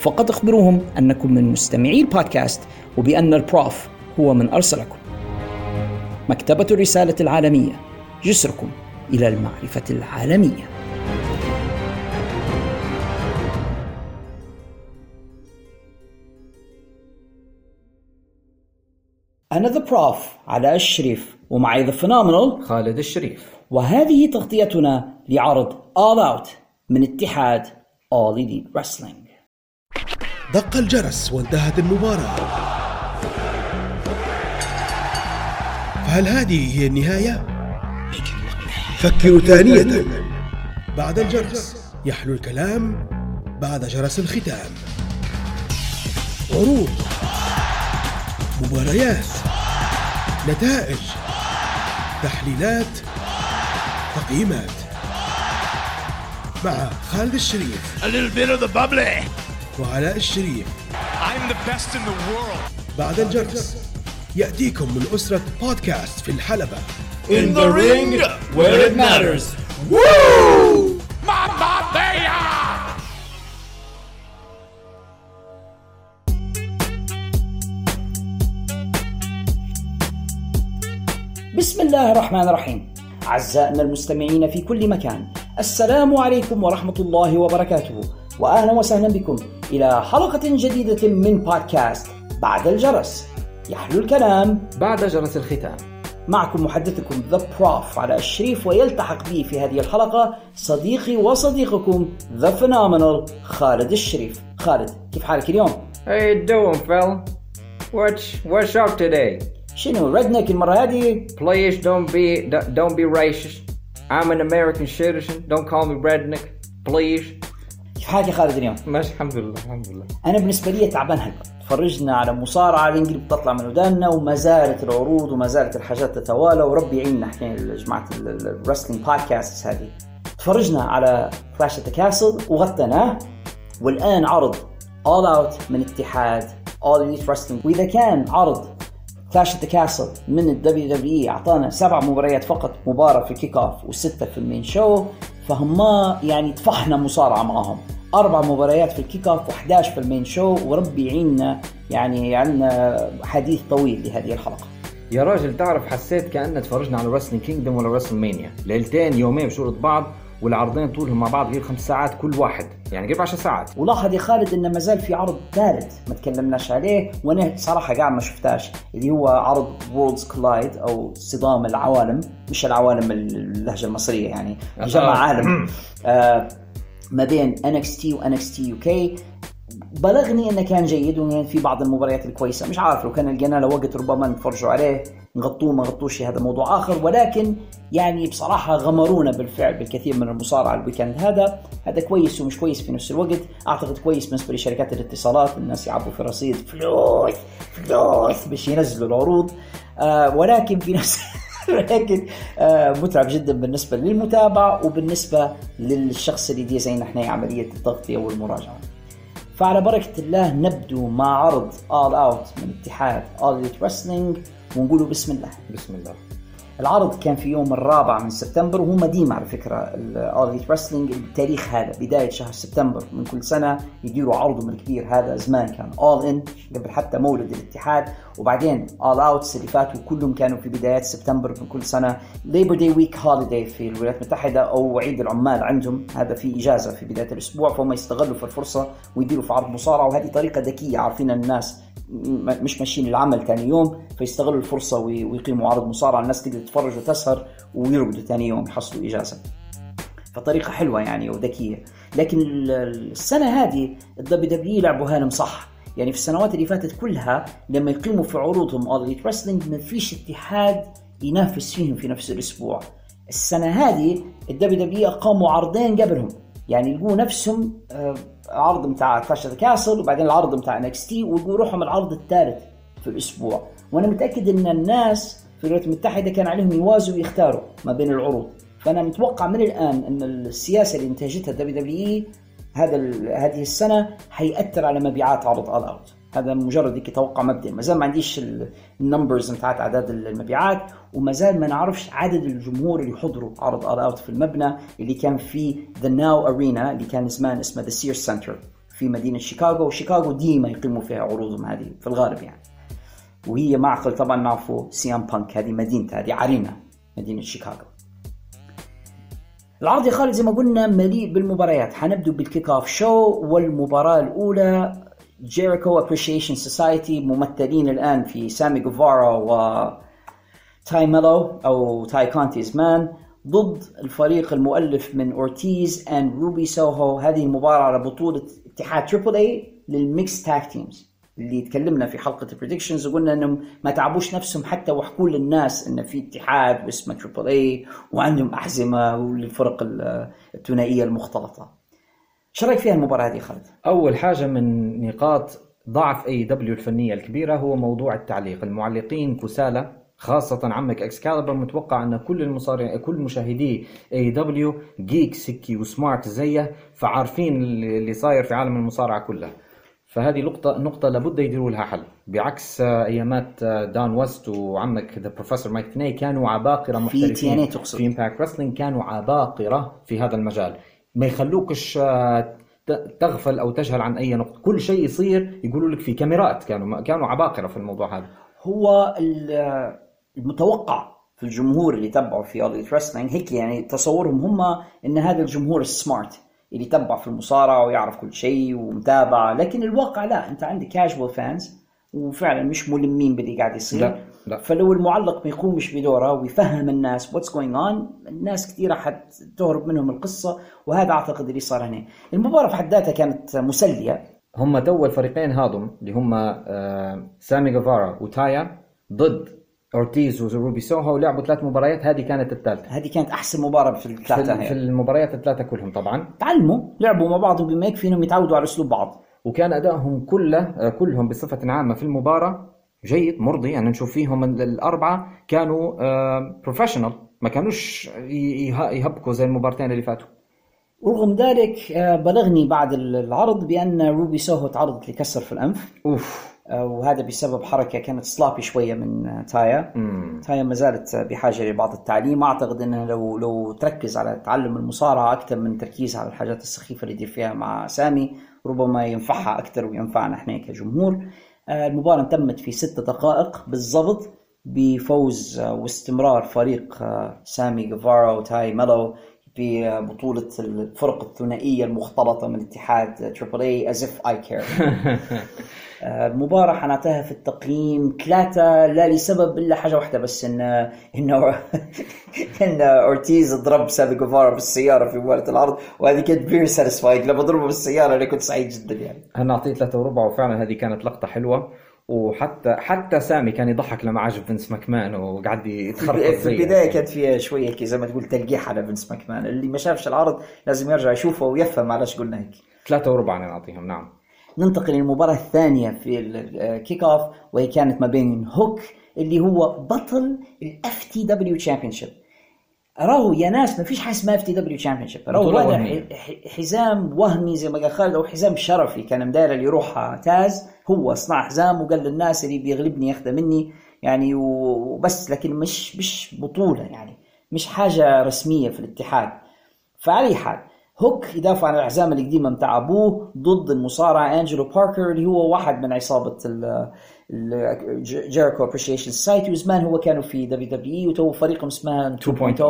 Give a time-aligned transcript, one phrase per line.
[0.00, 2.62] فقط اخبروهم أنكم من مستمعي البودكاست
[2.98, 3.88] وبأن ال Prof
[4.20, 4.96] هو من أرسلكم.
[6.28, 7.72] مكتبة الرسالة العالمية
[8.24, 8.70] جسركم
[9.12, 10.70] إلى المعرفة العالمية.
[19.52, 23.50] أنا The Prof علاء الشريف ومعي The Phenomenal خالد الشريف.
[23.70, 26.48] وهذه تغطيتنا لعرض All Out
[26.90, 27.66] من اتحاد
[28.14, 29.29] All Elite Wrestling.
[30.54, 32.36] دق الجرس وانتهت المباراة.
[36.06, 37.46] فهل هذه هي النهاية؟
[38.98, 40.04] فكروا ثانية.
[40.96, 43.08] بعد الجرس يحلو الكلام
[43.60, 44.70] بعد جرس الختام.
[46.50, 46.90] عروض.
[48.62, 49.26] مباريات.
[50.48, 50.98] نتائج.
[52.22, 52.98] تحليلات.
[54.16, 54.70] تقييمات.
[56.64, 58.02] مع خالد الشريف.
[58.02, 59.39] A little bit of the bubbly.
[59.80, 60.66] وعلاء الشريف
[61.20, 62.98] I'm the best in the world.
[62.98, 63.76] بعد الجرس
[64.36, 66.76] يأتيكم من أسرة بودكاست في الحلبة
[67.28, 68.20] In the ring
[68.56, 69.44] where it matters.
[69.90, 71.00] Woo!
[81.58, 82.94] بسم الله الرحمن الرحيم
[83.26, 85.26] أعزائنا المستمعين في كل مكان
[85.58, 88.00] السلام عليكم ورحمة الله وبركاته
[88.40, 89.36] وأهلا وسهلا بكم
[89.70, 92.06] إلى حلقة جديدة من بودكاست
[92.42, 93.26] بعد الجرس
[93.70, 95.76] يحلو الكلام بعد جرس الختام
[96.28, 103.24] معكم محدثكم The Prof علاء الشريف ويلتحق بي في هذه الحلقة صديقي وصديقكم The Phenomenal
[103.42, 105.70] خالد الشريف خالد كيف حالك اليوم؟
[106.06, 107.24] How you doing fella?
[107.92, 109.44] What's, what's up today?
[109.74, 113.70] شنو redneck المرة هذه؟ Please don't be don't be racist.
[114.10, 115.44] I'm an American citizen.
[115.48, 116.44] Don't call me redneck.
[116.84, 117.49] Please.
[118.10, 120.04] حالك يا خالد اليوم؟ ماشي الحمد لله الحمد لله.
[120.26, 125.32] أنا بالنسبة لي تعبان هلا تفرجنا على مصارعة الانجلي بتطلع من وداننا وما زالت العروض
[125.32, 129.88] وما زالت الحاجات تتوالى وربي يعيننا إحنا جماعة ال wrestling podcast هذه.
[130.38, 133.18] تفرجنا على Clash at the Castle وغطيناه.
[133.82, 134.56] والآن عرض
[135.06, 136.44] All Out من اتحاد
[136.84, 138.66] All Elite Wrestling وإذا كان عرض
[139.32, 143.56] Clash at the Castle من ال WWE أعطانا سبع مباريات فقط مباراة في ال kick
[143.56, 145.04] off وستة في ال main show
[145.48, 145.80] فهم
[146.22, 147.78] يعني طفحنا مصارعة معهم
[148.14, 151.60] أربع مباريات في ال kick off و11 في ال main show وربي يعيننا
[151.90, 154.64] يعني عندنا حديث طويل لهذه الحلقة.
[155.12, 160.06] يا راجل تعرف حسيت كأننا تفرجنا على Wrestle Kingdom ولا WrestleMania ليلتين يومين بشورة بعض
[160.42, 162.66] والعرضين طولهم مع بعض غير خمس ساعات كل واحد.
[162.92, 163.70] يعني قريب 10 ساعات.
[163.76, 168.12] ولاحظ يا خالد ان ما زال في عرض ثالث ما تكلمناش عليه وأنا صراحة قاعد
[168.12, 172.20] ما شفتاش اللي هو عرض وورلدز كولايد أو صدام العوالم
[172.50, 175.66] مش العوالم اللهجة المصرية يعني جمع عالم.
[176.06, 176.48] آه
[177.10, 178.88] ما بين NXT و NXT UK
[180.00, 182.68] بلغني إنه كان جيد وان في بعض المباريات الكويسة.
[182.68, 185.04] مش عارف لو كان لقينا له وقت ربما نتفرجوا عليه
[185.36, 187.04] نغطوه ما نغطوش هذا موضوع آخر.
[187.04, 187.54] ولكن
[187.92, 191.60] يعني بصراحة غمرونا بالفعل بالكثير من المصارعة الويكند هذا.
[191.84, 193.40] هذا كويس ومش كويس في نفس الوقت.
[193.68, 195.58] أعتقد كويس بالنسبة لشركات الاتصالات.
[195.58, 197.34] الناس يعبوا في رصيد فلوس
[197.72, 199.50] فلوس باش ينزلوا العروض.
[199.98, 201.18] آه ولكن في نفس
[201.68, 202.26] ولكن
[202.58, 208.78] آه متعب جدا بالنسبة للمتابع وبالنسبة للشخص اللي دي زينا إحنا عملية التغطيه والمراجعه
[209.56, 213.82] فعلى بركة الله نبدو مع عرض All Out من اتحاد All Elite
[214.76, 215.50] ونقولوا بسم الله.
[215.74, 216.29] بسم الله.
[216.80, 221.74] العرض كان في يوم الرابع من سبتمبر وهو ديما على فكرة ال All Wrestling التاريخ
[221.74, 225.06] هذا بداية شهر سبتمبر من كل سنة يديروا عرضهم الكبير.
[225.10, 226.42] هذا زمان كان All In
[226.74, 228.04] قبل حتى مولد الاتحاد.
[228.38, 232.16] وبعدين All Outs اللي فاتوا كلهم كانوا في بدايات سبتمبر من كل سنة.
[232.44, 236.06] Labor Day week holiday في الولايات المتحدة أو عيد العمال عندهم.
[236.16, 240.08] هذا في إجازة في بداية الأسبوع فهم يستغلوا في الفرصة ويديروا في عرض مصارعة.
[240.08, 241.82] وهذه طريقة ذكية عارفين الناس
[242.62, 248.22] مش ماشيين العمل ثاني يوم فيستغلوا الفرصة ويقيموا عرض مصارعة الناس تقدر تتفرج وتسهر ويرقدوا
[248.22, 249.36] ثاني يوم يحصلوا إجازة.
[250.34, 251.84] فطريقة حلوة يعني وذكية.
[252.16, 255.68] لكن السنة هذه ال WWE لعبوهالهم صح.
[255.96, 260.84] يعني في السنوات اللي فاتت كلها لما يقيموا في عروضهم All Wrestling ما فيش اتحاد
[261.22, 262.80] ينافس فيهم في نفس الأسبوع.
[263.28, 266.28] السنة هذه ال WWE أقاموا عرضين قبلهم.
[266.68, 267.72] يعني يلقوا نفسهم
[268.50, 272.62] آه، عرض بتاع Clash Castle وبعدين العرض بتاع NXT ويلقوا روحهم العرض الثالث
[273.00, 273.62] في الأسبوع.
[273.92, 278.46] وأنا متأكد إن الناس في الولايات المتحدة كان عليهم يوازوا ويختاروا ما بين العروض.
[278.78, 282.26] فأنا متوقع من الآن إن السياسة اللي انتهجتها ال WWE
[282.74, 282.96] هذا
[283.36, 287.98] هذه السنة حيأثر على مبيعات عرض All Out هذا مجرد هيك توقع مبدئي ما زال
[287.98, 288.40] ما عنديش
[289.00, 294.00] ال numbers بتاعت اعداد المبيعات وما زال ما نعرفش عدد الجمهور اللي حضروا عرض All
[294.00, 298.14] Out في المبنى اللي كان في The NOW Arena اللي كان زمان اسمه The Sears
[298.14, 299.86] Centre في مدينة شيكاغو.
[299.86, 302.62] وشيكاغو ديما يقيموا فيها عروضهم هذه في الغالب يعني.
[303.46, 306.76] وهي معقل طبعا نعرفوا CM Punk هذه مدينته هذه عرينه
[307.18, 307.86] مدينة شيكاغو.
[309.82, 311.94] العرض يا خالد زي ما قلنا مليء بالمباريات.
[311.94, 315.09] حنبدو بال kick off show والمباراة الأولى.
[315.44, 319.90] Jericho Appreciation Society ممثلين الآن في سامي جيفارا و
[320.86, 323.12] تاي ميلو أو تاي كونتي زمان
[323.46, 329.82] ضد الفريق المؤلف من أورتيز and روبي سوهو هذه المباراة على بطولة اتحاد Triple A
[329.88, 334.64] لل mixed tag teams اللي تكلمنا في حلقة ال predictions وقلنا إنهم ما تعبوش نفسهم
[334.64, 339.78] حتى وحكوا للناس إن في اتحاد باسمه تريبل اي وعندهم أحزمة وللفرق
[340.54, 341.79] الثنائية المختلطة.
[342.52, 347.76] شو رأيك فيها المباراة هذه خالد؟ أول حاجة من نقاط ضعف AEW الفنية الكبيرة هو
[347.76, 354.74] موضوع التعليق، المعلقين كسالى خاصة عمك Excalibur متوقع أن كل المصارع كل مشاهدي اي دبليو
[355.00, 359.50] جيك سكي وسمارت زيه فعارفين اللي صاير في عالم المصارعة كلها
[360.06, 362.02] فهذه نقطة نقطة لابد يديروا لها حل.
[362.26, 367.34] بعكس أيامات Don West وعمك The Professor Mike Tenay كانوا عباقرة محترفين.
[367.34, 367.98] في تقصد.
[367.98, 370.76] في Impact Wrestling كانوا عباقرة في هذا المجال.
[371.20, 372.56] ما يخلوكش آه،
[373.20, 374.60] تغفل أو تجهل عن أي نقطة.
[374.60, 378.26] كل شيء يصير يقولوا لك في كاميرات كانوا كانوا عباقرة في الموضوع هذا.
[378.62, 379.14] هو
[380.38, 384.60] المتوقع في الجمهور اللي تبعوا في All Elite Wrestling هيك يعني تصورهم هم
[385.06, 386.40] إن هذا الجمهور ال smart
[386.72, 389.52] اللي يتبع في المصارعة ويعرف كل شيء ومتابع.
[389.52, 391.80] لكن الواقع لا أنت عندك casual fans
[392.12, 394.00] وفعلا مش ملمين باللي قاعد يصير.
[394.00, 394.18] لا.
[394.46, 394.58] لا.
[394.58, 400.58] فلو المعلق ما يقومش بدوره ويفهم الناس what's going on الناس كثيرة حتهرب منهم القصة
[400.86, 402.04] وهذا أعتقد اللي صار هنا.
[402.34, 404.24] المباراة في حد ذاتها كانت مسلية.
[404.56, 408.78] هم تو الفريقين هذم اللي هم آه، سامي جيفارا وتايا
[409.12, 409.48] ضد
[409.94, 412.88] أورتيز وروبي سوهو لعبوا ثلاث مباريات هذه كانت الثالثة.
[412.88, 416.34] هذه كانت أحسن مباراة في الثلاثة في, في المباريات الثلاثة كلهم طبعا.
[416.38, 419.24] تعلموا لعبوا مع بعض بما يكفي إنهم يتعودوا على أسلوب بعض.
[419.44, 423.70] وكان أدائهم كله آه، كلهم بصفة عامة في المباراة جيد مرضي.
[423.70, 425.92] يعني نشوف فيهم الأربعة كانوا
[426.62, 428.10] professional ما كانوش
[428.92, 430.26] يهبكوا زي المباراتين اللي فاتوا.
[431.02, 435.92] ورغم ذلك آه، بلغني بعد العرض بأن روبي سوهو تعرضت لكسر في الأنف.
[436.06, 436.50] أوف.
[436.68, 439.92] آه، وهذا بسبب حركة كانت sloppy شوية من آه، تايا.
[439.94, 440.40] مم.
[440.46, 442.42] تايا ما زالت بحاجة لبعض التعليم.
[442.42, 447.14] أعتقد انها لو لو تركز على تعلم المصارعة أكثر من تركيزها على الحاجات السخيفة اللي
[447.14, 448.36] يدير فيها مع سامي
[448.66, 451.18] ربما ينفعها أكثر وينفعنا إحنا كجمهور.
[451.70, 454.28] المباراة تمت في ست دقائق بالضبط
[454.64, 456.98] بفوز واستمرار فريق
[457.44, 459.14] سامي جيفارا وتاي ميلو
[459.56, 464.64] ببطولة الفرق الثنائية المختلطة من اتحاد Triple A as if I care
[466.02, 470.60] المباراة حنعطيها في التقييم ثلاثة لا لسبب إلا حاجة واحدة بس إن
[471.14, 471.48] انه
[472.62, 477.66] إن أورتيز ضرب سامي جيفارا بالسيارة في مباراة العرض وهذه كانت very satisfied لما ضربه
[477.66, 479.22] بالسيارة أنا كنت سعيد جدا يعني.
[479.36, 481.72] أنا اعطيه ثلاثة وربع وفعلا هذه كانت لقطة حلوة.
[482.08, 487.38] وحتى حتى سامي كان يضحك لما عجب فينس ماكمان وقعد يتخربط في البداية كانت فيها
[487.38, 489.46] شوية زي ما تقول تلقيح على فينس ماكمان.
[489.46, 492.50] اللي ما شافش العرض لازم يرجع يشوفه ويفهم علاش قلنا هيك.
[492.86, 494.19] ثلاثة وربع أنا نعطيهم نعم.
[494.58, 497.22] ننتقل للمباراة الثانية في ال kickoff
[497.52, 498.80] وهي كانت ما بين هوك
[499.18, 502.08] اللي هو بطل ال FTW Championship
[503.00, 505.50] راهو يا ناس ما فيش حاجة اسمها FTW Championship راهو
[506.46, 510.68] حزام وهمي زي ما قال خالد أو حزام شرفي كان مداير اللي يروح تاز.
[510.90, 516.82] هو صنع حزام وقال للناس اللي بيغلبني ياخذه مني يعني وبس لكن مش مش بطولة
[516.82, 517.16] يعني.
[517.52, 519.30] مش حاجة رسمية في الاتحاد.
[519.98, 520.58] فعلى حال
[521.00, 525.92] هوك يدافع عن الحزام القديمة متاع أبوه ضد المصارع أنجلو باركر اللي هو واحد من
[525.92, 526.36] عصابة
[528.02, 532.62] Jericho Appreciation Society وزمان هو كانوا في WWE وتو فريقهم اسمها 2.0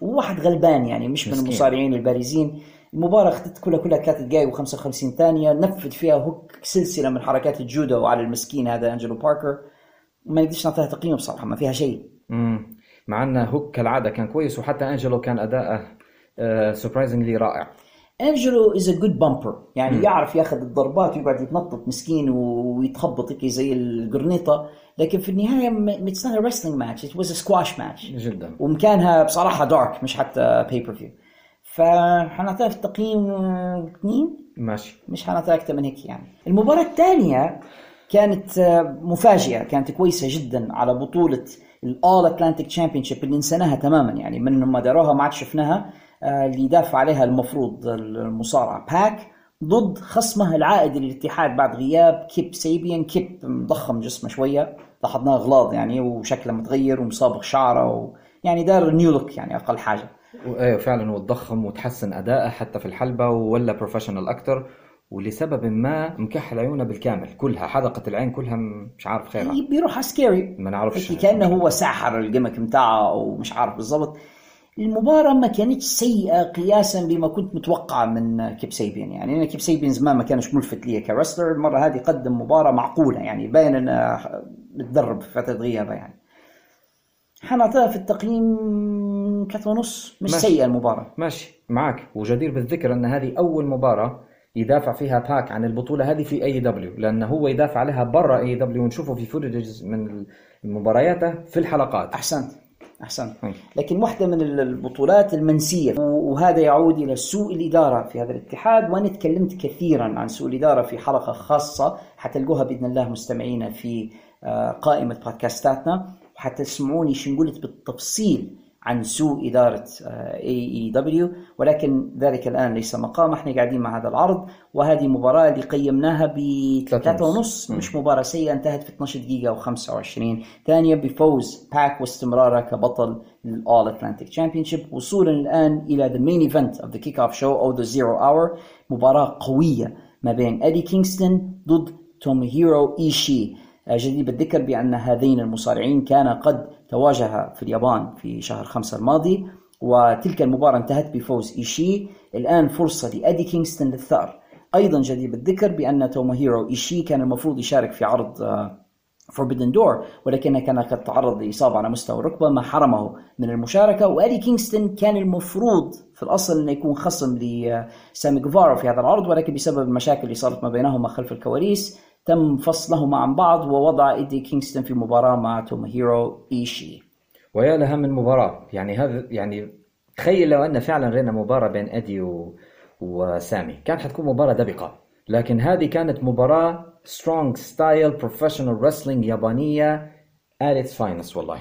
[0.00, 1.38] وواحد غلبان يعني مش من.
[1.38, 2.62] المصارعين البارزين.
[2.94, 5.52] المباراة اخذت كلها كلها ثلاث دقائق و55 ثانية.
[5.52, 9.58] نفذ فيها هوك سلسلة من حركات الجودو على المسكين هذا أنجلو باركر.
[10.26, 12.10] وما نقدرش نعطيها تقييم بصراحة ما فيها شيء.
[12.28, 12.76] مم.
[13.08, 15.80] مع أن هوك كالعادة كان كويس وحتى أنجلو كان أداءه
[16.72, 17.70] surprisingly رائع.
[18.20, 23.72] انجلو is a good bumper يعني يعرف ياخذ الضربات ويقعد يتنطط مسكين ويتخبط هيك زي
[23.72, 24.66] القرنيطة.
[24.98, 28.56] لكن في النهاية it's not wrestling match it was a squash match جدا.
[28.58, 31.10] ومكانها بصراحة Dark مش حتى pay-per-view
[31.62, 34.36] فحنعطيها في التقييم آه، اثنين.
[34.56, 35.02] ماشي.
[35.08, 36.26] مش حنعطيها أكثر من هيك يعني.
[36.46, 37.60] المباراة الثانية
[38.10, 39.62] كانت آه، مفاجئة.
[39.62, 41.44] كانت كويسة جدا على بطولة
[41.84, 44.40] ال All-Atlantic Championship اللي نسيناها تماما يعني.
[44.40, 45.76] من ما داروها ما عاد شفناها.
[45.76, 49.30] آه، اللي يدافع عليها المفروض المصارع باك
[49.64, 53.04] ضد خصمه العائد للاتحاد بعد غياب كيب سيبيان.
[53.04, 58.14] كيب مضخم جسمه شوية لاحظناه غلاظ يعني وشكله متغير ومصابغ شعره و...
[58.44, 60.10] يعني دار نيو لوك يعني أقل حاجة.
[60.58, 64.66] أيوه فعلا هو تضخم وتحسن أداءه حتى في الحلبة ولا professional أكثر
[65.10, 67.28] ولسبب ما مكحل عيونه بالكامل.
[67.38, 68.56] كلها حلقه العين كلها
[68.98, 69.52] مش عارف خيرها.
[69.70, 71.12] بيروح على scary ما نعرفش.
[71.12, 74.16] كأنه هو ساحر ال gimmick بتاعه أو مش عارف بالضبط.
[74.78, 79.90] المباراة ما كانتش سيئة قياسا بما كنت متوقع من كيب سيبيان يعني أنا كيب سيبيان
[79.90, 84.20] زمان ما كانش ملفت لي ك wrestler المرة هذه قدم مباراة معقولة يعني باين إنه
[84.74, 86.14] متدرب في فترة غيابة يعني.
[87.42, 88.58] حنعطيها في التقييم
[89.52, 90.16] ثلاثة ونص.
[90.22, 90.46] مش ماشي.
[90.46, 91.14] سيئة المباراة.
[91.18, 91.54] ماشي.
[91.68, 94.20] معك وجدير بالذكر إن هذه أول مباراة
[94.56, 99.14] يدافع فيها باك عن البطولة هذه في AEW لأن هو يدافع عليها برا AEW ونشوفه
[99.14, 100.26] في footages من
[100.64, 102.14] مبارياته في الحلقات.
[102.14, 102.63] أحسنت.
[103.02, 103.54] أحسنت مم.
[103.76, 105.94] لكن واحدة من البطولات المنسية.
[106.00, 110.98] وهذا يعود إلى سوء الإدارة في هذا الاتحاد وأنا تكلمت كثيرا عن سوء الإدارة في
[110.98, 114.10] حلقة خاصة حتلقوها بإذن الله مستمعينا في
[114.44, 116.14] آه، قائمة بودكاستاتنا.
[116.36, 118.56] وحتسمعوني شو قلت بالتفصيل.
[118.84, 123.32] عن سوء إدارة AEW ولكن ذلك الآن ليس مقام.
[123.32, 126.38] إحنا قاعدين مع هذا العرض وهذه مباراة اللي قيمناها ب
[126.88, 127.70] ثلاثة ثلاثة ونص.
[127.70, 134.28] مش مباراة سيئة انتهت في 12 دقيقة و25 ثانيا بفوز باك واستمراره كبطل لل All-Atlantic
[134.28, 138.58] Championship وصولا الآن إلى the main event of the kick-off show أو the zero hour.
[138.90, 143.56] مباراة قوية ما بين أدي كينغستون ضد توموهيرو إيشي
[143.88, 149.46] آه، جدير بالذكر بأن هذين المصارعين كان قد تواجها في اليابان في شهر خمسة الماضي
[149.80, 152.08] وتلك المباراة انتهت بفوز إيشي.
[152.34, 154.40] الآن فرصة لأدي كينغستون للثأر.
[154.74, 158.42] أيضا جدير بالذكر بأن توموهيرو إيشي كان المفروض يشارك في عرض
[159.32, 164.06] Forbidden Door ولكنه كان قد تعرض لإصابة على مستوى الركبة ما حرمه من المشاركة.
[164.06, 169.54] وأدي كينغستون كان المفروض في الأصل انه يكون خصم لسامي غيفارا في هذا العرض ولكن
[169.54, 174.82] بسبب المشاكل اللي صارت ما بينهما خلف الكواليس تم فصلهما عن بعض ووضع إيدي كينغستون
[174.82, 177.02] في مباراة مع توموهيرو إيشي.
[177.54, 178.66] ويا لها من مباراة.
[178.72, 179.68] يعني هذا يعني
[180.16, 182.56] تخيل لو أن فعلا رينا مباراة بين أدي و...
[183.00, 183.74] وسامي.
[183.84, 184.98] كانت حتكون مباراة دبقة.
[185.28, 189.32] لكن هذه كانت مباراة strong style professional wrestling
[190.62, 191.60] at its finest والله.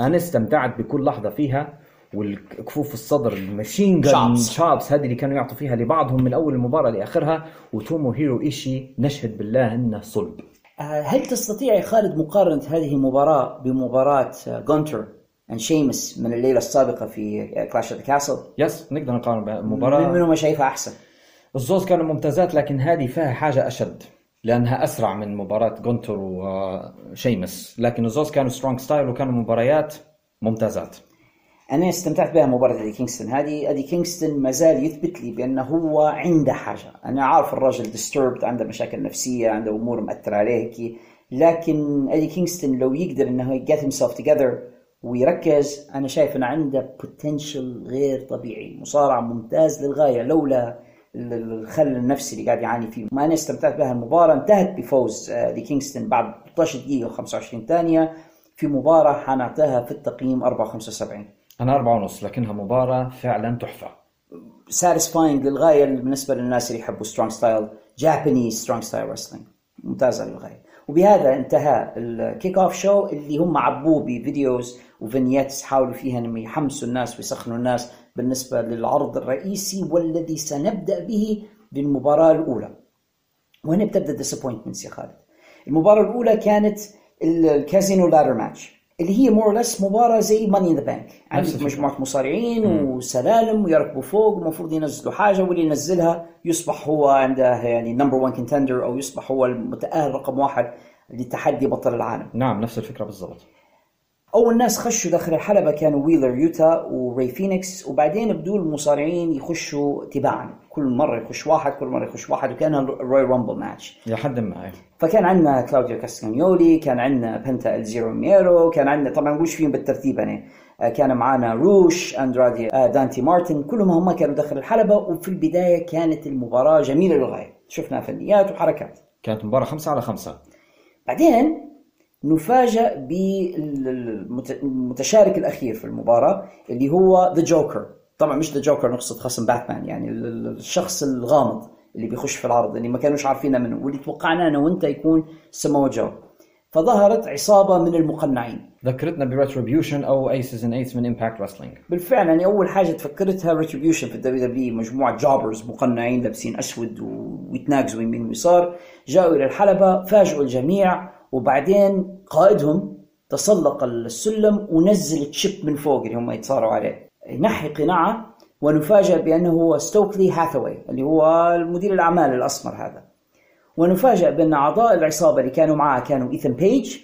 [0.00, 1.78] أنا استمتعت بكل لحظة فيها.
[2.14, 6.90] والكفوف الصدر ال machine gun chops هذه اللي كانوا يعطوا فيها لبعضهم من أول المباراة
[6.90, 10.40] لآخرها وتوموهيرو إيشي نشهد بالله إنه صلب
[10.80, 15.04] آه، هل تستطيع يا خالد مقارنة هذه المباراة بمباراة جونتر
[15.50, 20.26] and شيمس من الليلة السابقة في Clash the Castle؟ yes نقدر نقارن من بمباراة منو
[20.26, 20.92] ما شايفها أحسن؟
[21.56, 24.02] الزوز كانوا ممتازات لكن هذه فيها حاجة أشد
[24.44, 29.94] لأنها أسرع من مباراة جونتر وشيمس لكن الزوز كانوا strong style وكانوا مباريات
[30.42, 30.96] ممتازات
[31.72, 33.28] أنا استمتعت بها مباراة أدي كينغستون.
[33.32, 36.92] هذه أدي كينغستون ما زال يثبت لي بأنه هو عنده حاجة.
[37.04, 40.54] أنا عارف الراجل disturbed عنده مشاكل نفسية عنده أمور مأثرة عليه.
[40.54, 40.96] هيك
[41.32, 44.52] لكن أدي كينغستون لو يقدر أنه get himself together
[45.02, 48.78] ويركز أنا شايف أنه عنده potential غير طبيعي.
[48.80, 50.78] مصارع ممتاز للغاية لولا
[51.14, 53.06] ال- ال- الخل النفسي اللي قاعد يعاني فيه.
[53.12, 58.12] ما أنا استمتعت بها المباراة انتهت بفوز آه، لكينغستون بعد 16 دقيقة و25 ثانية
[58.56, 63.88] في مباراة حنعطيها في التقييم 4.75 أنا أربعة ونص لكنها مباراة فعلا تحفة.
[64.68, 69.44] satisfying للغاية بالنسبة للناس اللي يحبوا strong style Japanese strong style wrestling
[69.84, 70.62] ممتازة للغاية.
[70.88, 76.36] وبهذا انتهى ال kick-off show اللي هم عبوه ب videos و vignettes حاولوا فيها إنهم
[76.36, 82.70] يحمسوا الناس ويسخنوا الناس بالنسبة للعرض الرئيسي والذي سنبدأ به بالمباراة الأولى.
[83.64, 85.16] وهنا بتبدأ ال disappointments يا خالد.
[85.68, 86.78] المباراة الأولى كانت
[87.22, 91.12] ال- ال casino ladder match اللي هي more less مباراة زي Money in the Bank
[91.30, 91.62] عندك.
[91.62, 98.16] مجموعة مصارعين وسلالم ويركبوا فوق ومفروض ينزلوا حاجة واللي ينزلها يصبح هو عنده يعني number
[98.16, 100.70] 1 contender أو يصبح هو المتأهل رقم واحد
[101.10, 102.30] لتحدي بطل العالم.
[102.34, 103.46] نعم نفس الفكرة بالضبط.
[104.34, 110.50] أول ناس خشوا داخل الحلبة كانوا ويلر يوتا وري فينيكس وبعدين بدوا المصارعين يخشوا تباعا.
[110.70, 114.00] كل مرة يخش واحد كل مرة يخش واحد وكأنه Royal Rumble match.
[114.06, 114.72] إلى حد ما.
[114.98, 120.18] فكان عندنا كلاوديو كاستانيولي كان عندنا بنتا إلزيرو ميرو كان عندنا طبعا مش فيهم بالترتيب
[120.18, 120.44] يعني؟
[120.80, 125.86] آه، كان معانا روش أندرادي آه، دانتي مارتن كلهم هم كانوا داخل الحلبة وفي البداية
[125.86, 127.54] كانت المباراة جميلة للغاية.
[127.68, 128.98] شفنا فنيات وحركات.
[129.22, 130.38] كانت مباراة خمسة على خمسة.
[131.06, 131.67] بعدين
[132.24, 132.94] نفاجأ
[134.62, 137.86] بالمشارك الأخير في المباراة اللي هو the joker
[138.18, 141.62] طبعا مش the joker نقصد خصم باتمان يعني ال- ال- الشخص الغامض
[141.96, 145.88] اللي بيخش في العرض اللي ما كانوش عارفينه منه واللي توقعنا أنا وأنت يكون سمو
[145.88, 146.08] جو.
[146.70, 148.70] فظهرت عصابة من المقنعين.
[148.86, 153.52] ذكرتنا ب Retribution أو Aces and Eights من Impact Wrestling بالفعل يعني أول حاجة تفكرتها
[153.52, 157.00] Retribution في ال WWE مجموعة jobbers مقنعين لابسين أسود
[157.50, 165.76] ويتناقزوا يمين ويسار جاءوا إلى الحلبة فاجئوا الجميع وبعدين قائدهم تسلق السلم ونزل chip من
[165.76, 167.10] فوق اللي هم يتصارعوا عليه.
[167.40, 173.02] نحي قناعه ونفاجأ بأنه هو ستوكلي هاثاواي اللي هو المدير الأعمال الأسمر هذا.
[173.76, 176.98] ونفاجأ بأن أعضاء العصابة اللي كانوا معاه كانوا ايثن بيج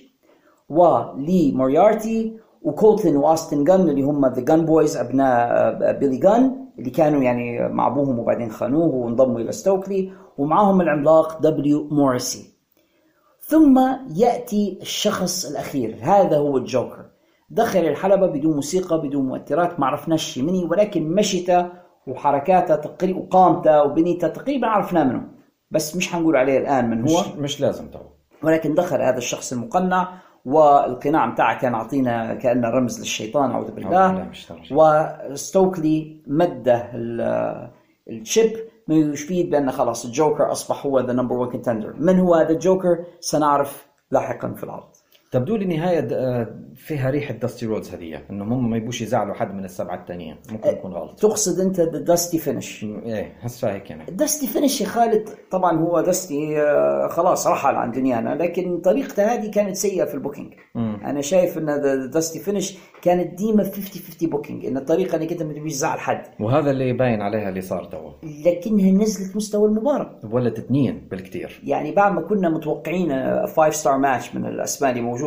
[0.68, 6.90] ولي موريارتي وكولتن واستن جان اللي هم the Gunn Boys أبناء آه، بيلي جان اللي
[6.90, 12.53] كانوا يعني مع أبوهم وبعدين خانوه وانضموا إلى ستوكلي ومعاهم العملاق دبليو موريسي
[13.46, 13.80] ثم
[14.16, 15.96] يأتي الشخص الأخير.
[16.02, 17.04] هذا هو الجوكر.
[17.50, 21.66] دخل الحلبة بدون موسيقى بدون مؤثرات ما عرفناش منو ولكن مشيته
[22.06, 25.22] وحركاته تقريبا وقامته وبنيته تقريبا عرفناه منه.
[25.70, 27.20] بس مش حنقول عليه الآن من هو.
[27.20, 27.98] مش, مش لازم تو
[28.42, 30.08] ولكن دخل هذا الشخص المقنع
[30.44, 33.90] والقناع بتاعه كان عطينا كأنه رمز للشيطان أعوذ بالله.
[35.30, 37.70] وستوكلي مده ال-
[38.10, 38.52] ال chip
[38.88, 43.04] ما يفيد بأن خلاص الجوكر أصبح هو the number 1 contender من هو هذا الجوكر؟
[43.20, 44.88] سنعرف لاحقا في العرض.
[45.34, 49.34] تبدو لي نهاية د- آه، فيها ريحة داستي رودز هذه انهم هم ما يبوش يزعلوا
[49.34, 51.18] حد من السبعة الثانيين ممكن يكون غلط.
[51.20, 54.04] تقصد أنت Dusty finish إيه هسه هيك يعني.
[54.10, 59.50] داستي فينش يا خالد طبعا هو داستي آه، خلاص رحل عن دنيانا لكن طريقته هذه
[59.50, 61.66] كانت سيئة في ال booking أنا شايف إن
[62.10, 66.22] Dusty finish كانت ديما 50 50 booking إن الطريقة إنك أنت ما تبيش تزعل حد.
[66.40, 68.10] وهذا اللي باين عليها اللي صار تو.
[68.46, 73.08] لكنها نزلت مستوى المباراه ولت اثنين بالكثير يعني بعد ما كنا متوقعين
[73.46, 75.23] five star match من الاسماء اللي موجوده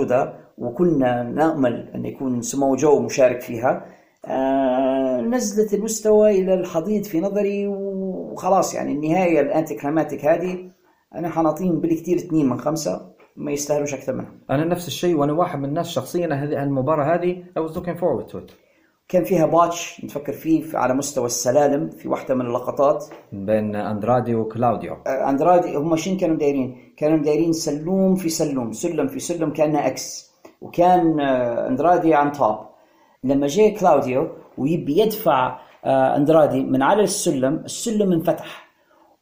[0.57, 3.85] وكنا نأمل أن يكون سمو جو مشارك فيها.
[4.25, 10.71] آه نزلت المستوى إلى الحضيض في نظري وخلاص يعني النهاية ال anti-climactic هذه
[11.15, 15.59] أنا حنعطيهم بالكثير اثنين من خمسة ما يستاهلوش أكثر منها أنا نفس الشيء وأنا واحد
[15.59, 18.66] من الناس شخصيا هذه المباراة هذه I was looking forward to it.
[19.09, 23.05] كان فيها botch نتفكر فيه في- على مستوى السلالم في واحدة من اللقطات.
[23.31, 24.93] بين أندرادي وكلاوديو.
[25.07, 30.31] أندرادي هم شين كانوا دايرين؟ كانوا دايرين سلوم في سلوم سلم في سلم كأنه X
[30.61, 32.55] وكان آه، أندرادي on top
[33.23, 38.67] لما جاء كلاوديو ويبي يدفع آه، أندرادي من على السلم السلم انفتح.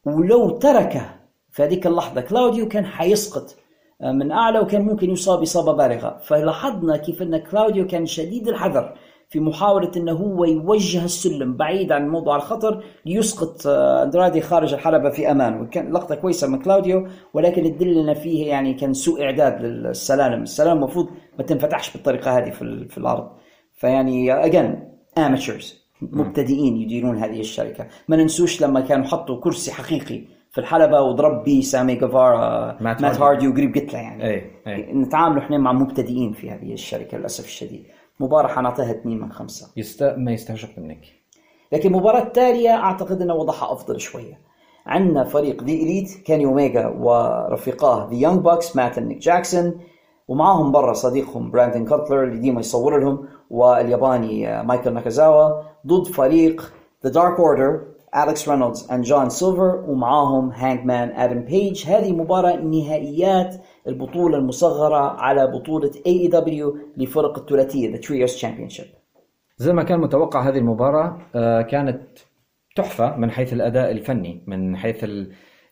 [0.04, 1.06] ولو تركه
[1.50, 3.56] في هذيك اللحظة كلاوديو كان حيسقط
[4.02, 6.18] آه، من أعلى وكان ممكن يصاب إصابة بالغة.
[6.24, 8.94] فلاحظنا كيف إن كلاوديو كان شديد الحذر.
[9.28, 15.10] في محاولة أنه هو يوجه السلم بعيد عن موضوع الخطر ليسقط آه، أندرادي خارج الحلبة
[15.10, 15.60] في أمان.
[15.60, 20.42] وكان لقطة كويسة من كلاوديو ولكن تدلنا فيه يعني كان سوء إعداد للسلالم.
[20.42, 21.08] السلالم المفروض
[21.38, 23.28] ما تنفتحش بالطريقة هذه في في العرض
[23.72, 24.76] فيعني again
[25.18, 27.86] amateurs مبتدئين يديرون هذه الشركة.
[28.08, 33.20] ما ننسوش لما كانوا حطوا كرسي حقيقي في الحلبة وضرب به سامي جيفارا مات مات
[33.20, 33.48] هاردي.
[33.48, 34.24] وقريب قتله يعني.
[34.24, 34.92] إيه إيه.
[34.92, 37.84] نتعاملوا إحنا مع مبتدئين في هذه الشركة للأسف الشديد.
[38.20, 39.70] مباراة حنعطيها 2 من خمسة.
[39.76, 40.02] يست...
[40.02, 41.04] ما يستهجن منك.
[41.72, 44.46] لكن المباراة التالية أعتقد أن وضعها أفضل شوية.
[44.86, 49.80] عندنا فريق The Elite كيني أوميجا ورفيقاه The Young Bucks مات نيك جاكسون
[50.28, 56.72] ومعاهم برا صديقهم براندن كاتلر اللي ديما يصور لهم والياباني آه، مايكل ناكازاوا ضد فريق
[57.04, 57.80] The Dark Order
[58.16, 61.86] أليكس رينولدز and جون سيلفر ومعاهم Hangman آدم بيج.
[61.86, 63.56] هذه مباراة نهائيات
[63.88, 68.86] البطولة المصغرة على بطولة AEW لفرق الثلاثية the Trios Championship
[69.58, 72.18] زي ما كان متوقع هذه المباراة آه، كانت
[72.76, 75.06] تحفة من حيث الأداء الفني من حيث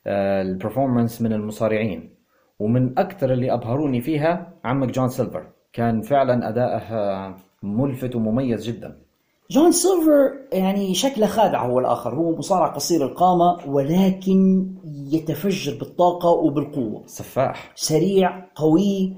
[0.06, 2.14] ال performance من المصارعين.
[2.58, 5.52] ومن أكثر اللي أبهروني فيها عمك جون سيلفر.
[5.72, 9.03] كان فعلا أداءه آه، ملفت ومميز جدا.
[9.50, 12.14] جون سيلفر يعني شكله خادع هو الآخر.
[12.14, 14.66] هو مصارع قصير القامة ولكن
[15.12, 17.02] يتفجر بالطاقة وبالقوة.
[17.06, 17.72] سفاح.
[17.74, 19.16] سريع قوي.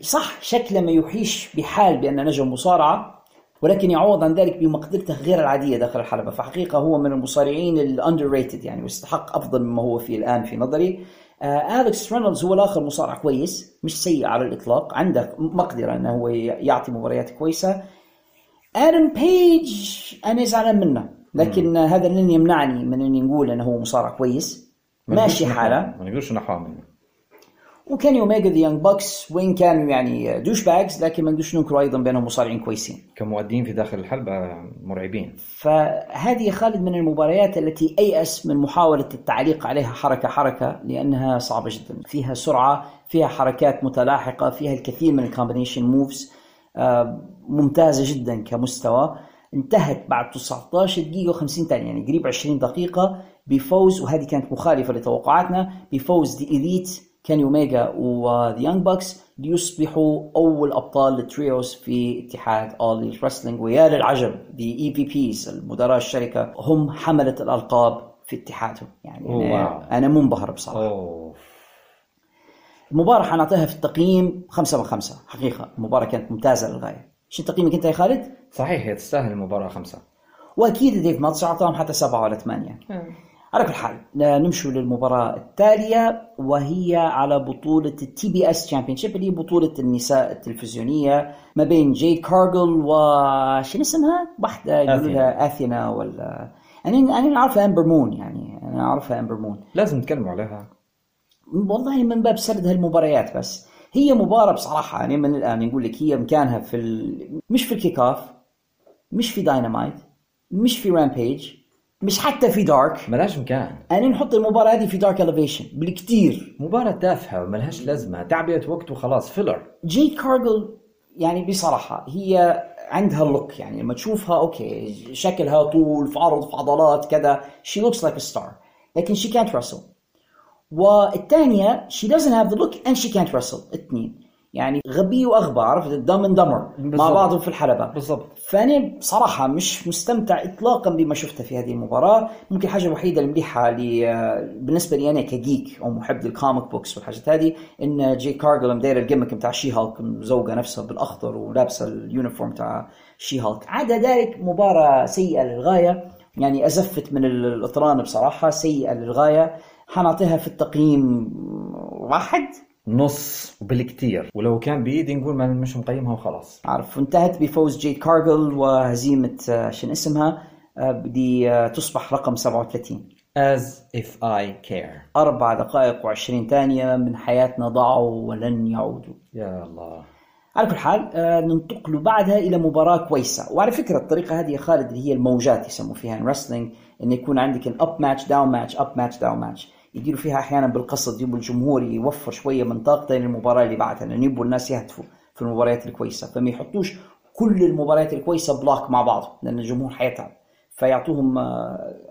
[0.00, 3.24] صح شكله ما يوحيش بحال بأن نجم مصارعة
[3.62, 6.30] ولكن يعوض عن ذلك بمقدرته غير العادية داخل الحلبة.
[6.30, 11.04] فحقيقة هو من المصارعين ال underrated يعني ويستحق أفضل مما هو فيه الآن في نظري.
[11.42, 14.94] آه أليكس رينولدز هو الآخر مصارع كويس مش سيء على الإطلاق.
[14.94, 17.82] عنده مقدرة أنه هو يعطي مباريات كويسة.
[18.76, 19.94] آدم بيج
[20.26, 24.74] أنا زعلان منه لكن هذا لن يمنعني من أني نقول أنه هو مصارع كويس.
[25.08, 25.94] ماشي حالة.
[25.98, 26.88] ما نقدرش نحوى منه
[27.86, 32.24] وكيني اوميجا The Young Bucks وين كانوا يعني douchebags لكن ما نقدرش ننكر أيضا بأنهم
[32.24, 33.02] مصارعين كويسين.
[33.16, 34.32] كمؤدين في داخل الحلبة
[34.82, 35.36] مرعبين.
[35.36, 42.02] فهذه خالد من المباريات التي أيأس من محاولة التعليق عليها حركة حركة لأنها صعبة جدا.
[42.06, 46.37] فيها سرعة فيها حركات متلاحقة فيها الكثير من ال combination moves
[47.48, 49.18] ممتازة جدا كمستوى.
[49.54, 55.72] انتهت بعد 19 دقيقة و50 ثانية يعني قريب 20 دقيقة بفوز وهذه كانت مخالفة لتوقعاتنا
[55.92, 62.26] بفوز The Elite كيني اوميجا و The Young Bucks ليصبحوا أول أبطال ال Trios في
[62.26, 68.88] اتحاد All Wrestling ويا للعجب the EVPs المدراء الشركة هم حملة الألقاب في اتحادهم.
[69.04, 69.88] يعني أوه،.
[69.90, 70.88] أنا منبهر بصراحة.
[70.88, 71.34] اوه
[72.92, 75.16] المباراه حنعطيها في التقييم خمسة من خمسة.
[75.28, 77.12] حقيقة المباراه كانت ممتازة للغاية.
[77.28, 79.98] شو تقييمك انت يا خالد؟ صحيح هي تستاهل المباراة خمسة.
[80.56, 82.80] واكيد ديف ميلتزر اعطاهم حتى سبعة ولا ثمانية.
[83.54, 89.74] على كل حال نمشوا للمباراة التالية وهي على بطولة ال TBS Championship اللي هي بطولة
[89.78, 95.12] النساء التلفزيونية ما بين جيد كارجل وشنو اسمها؟ واحدة يقولوا أثينا.
[95.12, 96.48] لها آثينا ولا؟
[96.86, 99.60] أنا أنا أعرفها أمبر مون يعني أنا أعرفها أمبر مون.
[99.74, 100.77] لازم نتكلموا عليها.
[101.54, 103.68] والله من باب سرد هالمباريات بس.
[103.92, 107.40] هي مباراة بصراحة يعني من الآن نقول لك هي مكانها في ال...
[107.50, 108.18] مش في ال Kickoff
[109.12, 109.94] مش في داينامايت
[110.50, 111.52] مش في Rampage
[112.02, 113.78] مش حتى في Dark ملاش مكان.
[113.92, 119.30] أنا نحط المباراة هذه في Dark Elevation بالكثير مباراة تافهة وملهاش لازمة تعبئة وقت وخلاص
[119.30, 120.76] filler جيد كارجل
[121.16, 126.56] يعني بصراحة هي عندها ال look يعني لما تشوفها okay شكلها طول في عرض في
[126.56, 128.52] عضلات كذا she looks like star
[128.96, 129.78] لكن شي كانت رسل
[130.70, 133.74] والثانية she doesn't have the look and she can't wrestle.
[133.74, 136.68] الاثنين يعني غبي وأغبى عرفت؟ dumb and dumber.
[136.78, 137.10] مع.
[137.10, 137.86] بعضهم في الحلبة.
[137.86, 138.38] بالضبط.
[138.48, 142.30] فأنا بصراحة مش مستمتع إطلاقا بما شفته في هذه المباراة.
[142.50, 144.06] ممكن الحاجة الوحيدة المليحة لي
[144.60, 147.52] بالنسبة لي أنا ك geek أو محب لل comic books والحاجات هذه
[147.82, 152.90] إن جيد كارجل مداير ال gimmick بتاع She-Hulk مزوجة نفسها بالأخضر ولابسة ال uniform تاع
[153.18, 156.04] She-Hulk عدا ذلك مباراة سيئة للغاية.
[156.36, 159.56] يعني أزفت من الإطران بصراحة سيئة للغاية.
[159.88, 161.30] حنعطيها في التقييم
[161.90, 162.42] واحد.
[162.88, 166.62] نص وبالكتير ولو كان بإيدي نقول ما مش مقيمها وخلاص.
[166.64, 170.42] عارف وانتهت بفوز جيد كارجل وهزيمة آه، شن اسمها؟
[170.78, 173.62] آه، بدي آه، تصبح رقم 37 as
[173.96, 175.16] if I care.
[175.16, 179.14] أربع دقائق وعشرين ثانية من حياتنا ضاعوا ولن يعودوا.
[179.34, 180.04] يا الله.
[180.56, 181.10] على كل حال
[181.48, 183.52] ننتقل بعدها إلى مباراة كويسة.
[183.52, 186.72] وعلى فكرة الطريقة هذه يا خالد اللي هي الموجات يسموا فيها ال wrestling
[187.02, 190.66] إنه يكون عندك ال up match down match up match down match يديروا فيها أحيانا
[190.66, 195.42] بالقصد يبوا الجمهور يوفر شوية من طاقته للمباراة اللي بعدها لأن يبوا الناس يهتفوا في
[195.42, 196.26] المباريات الكويسة.
[196.26, 196.98] فما يحطوش
[197.36, 200.30] كل المباريات الكويسة block مع بعض لأن الجمهور حيتعب.
[200.76, 201.38] فيعطوهم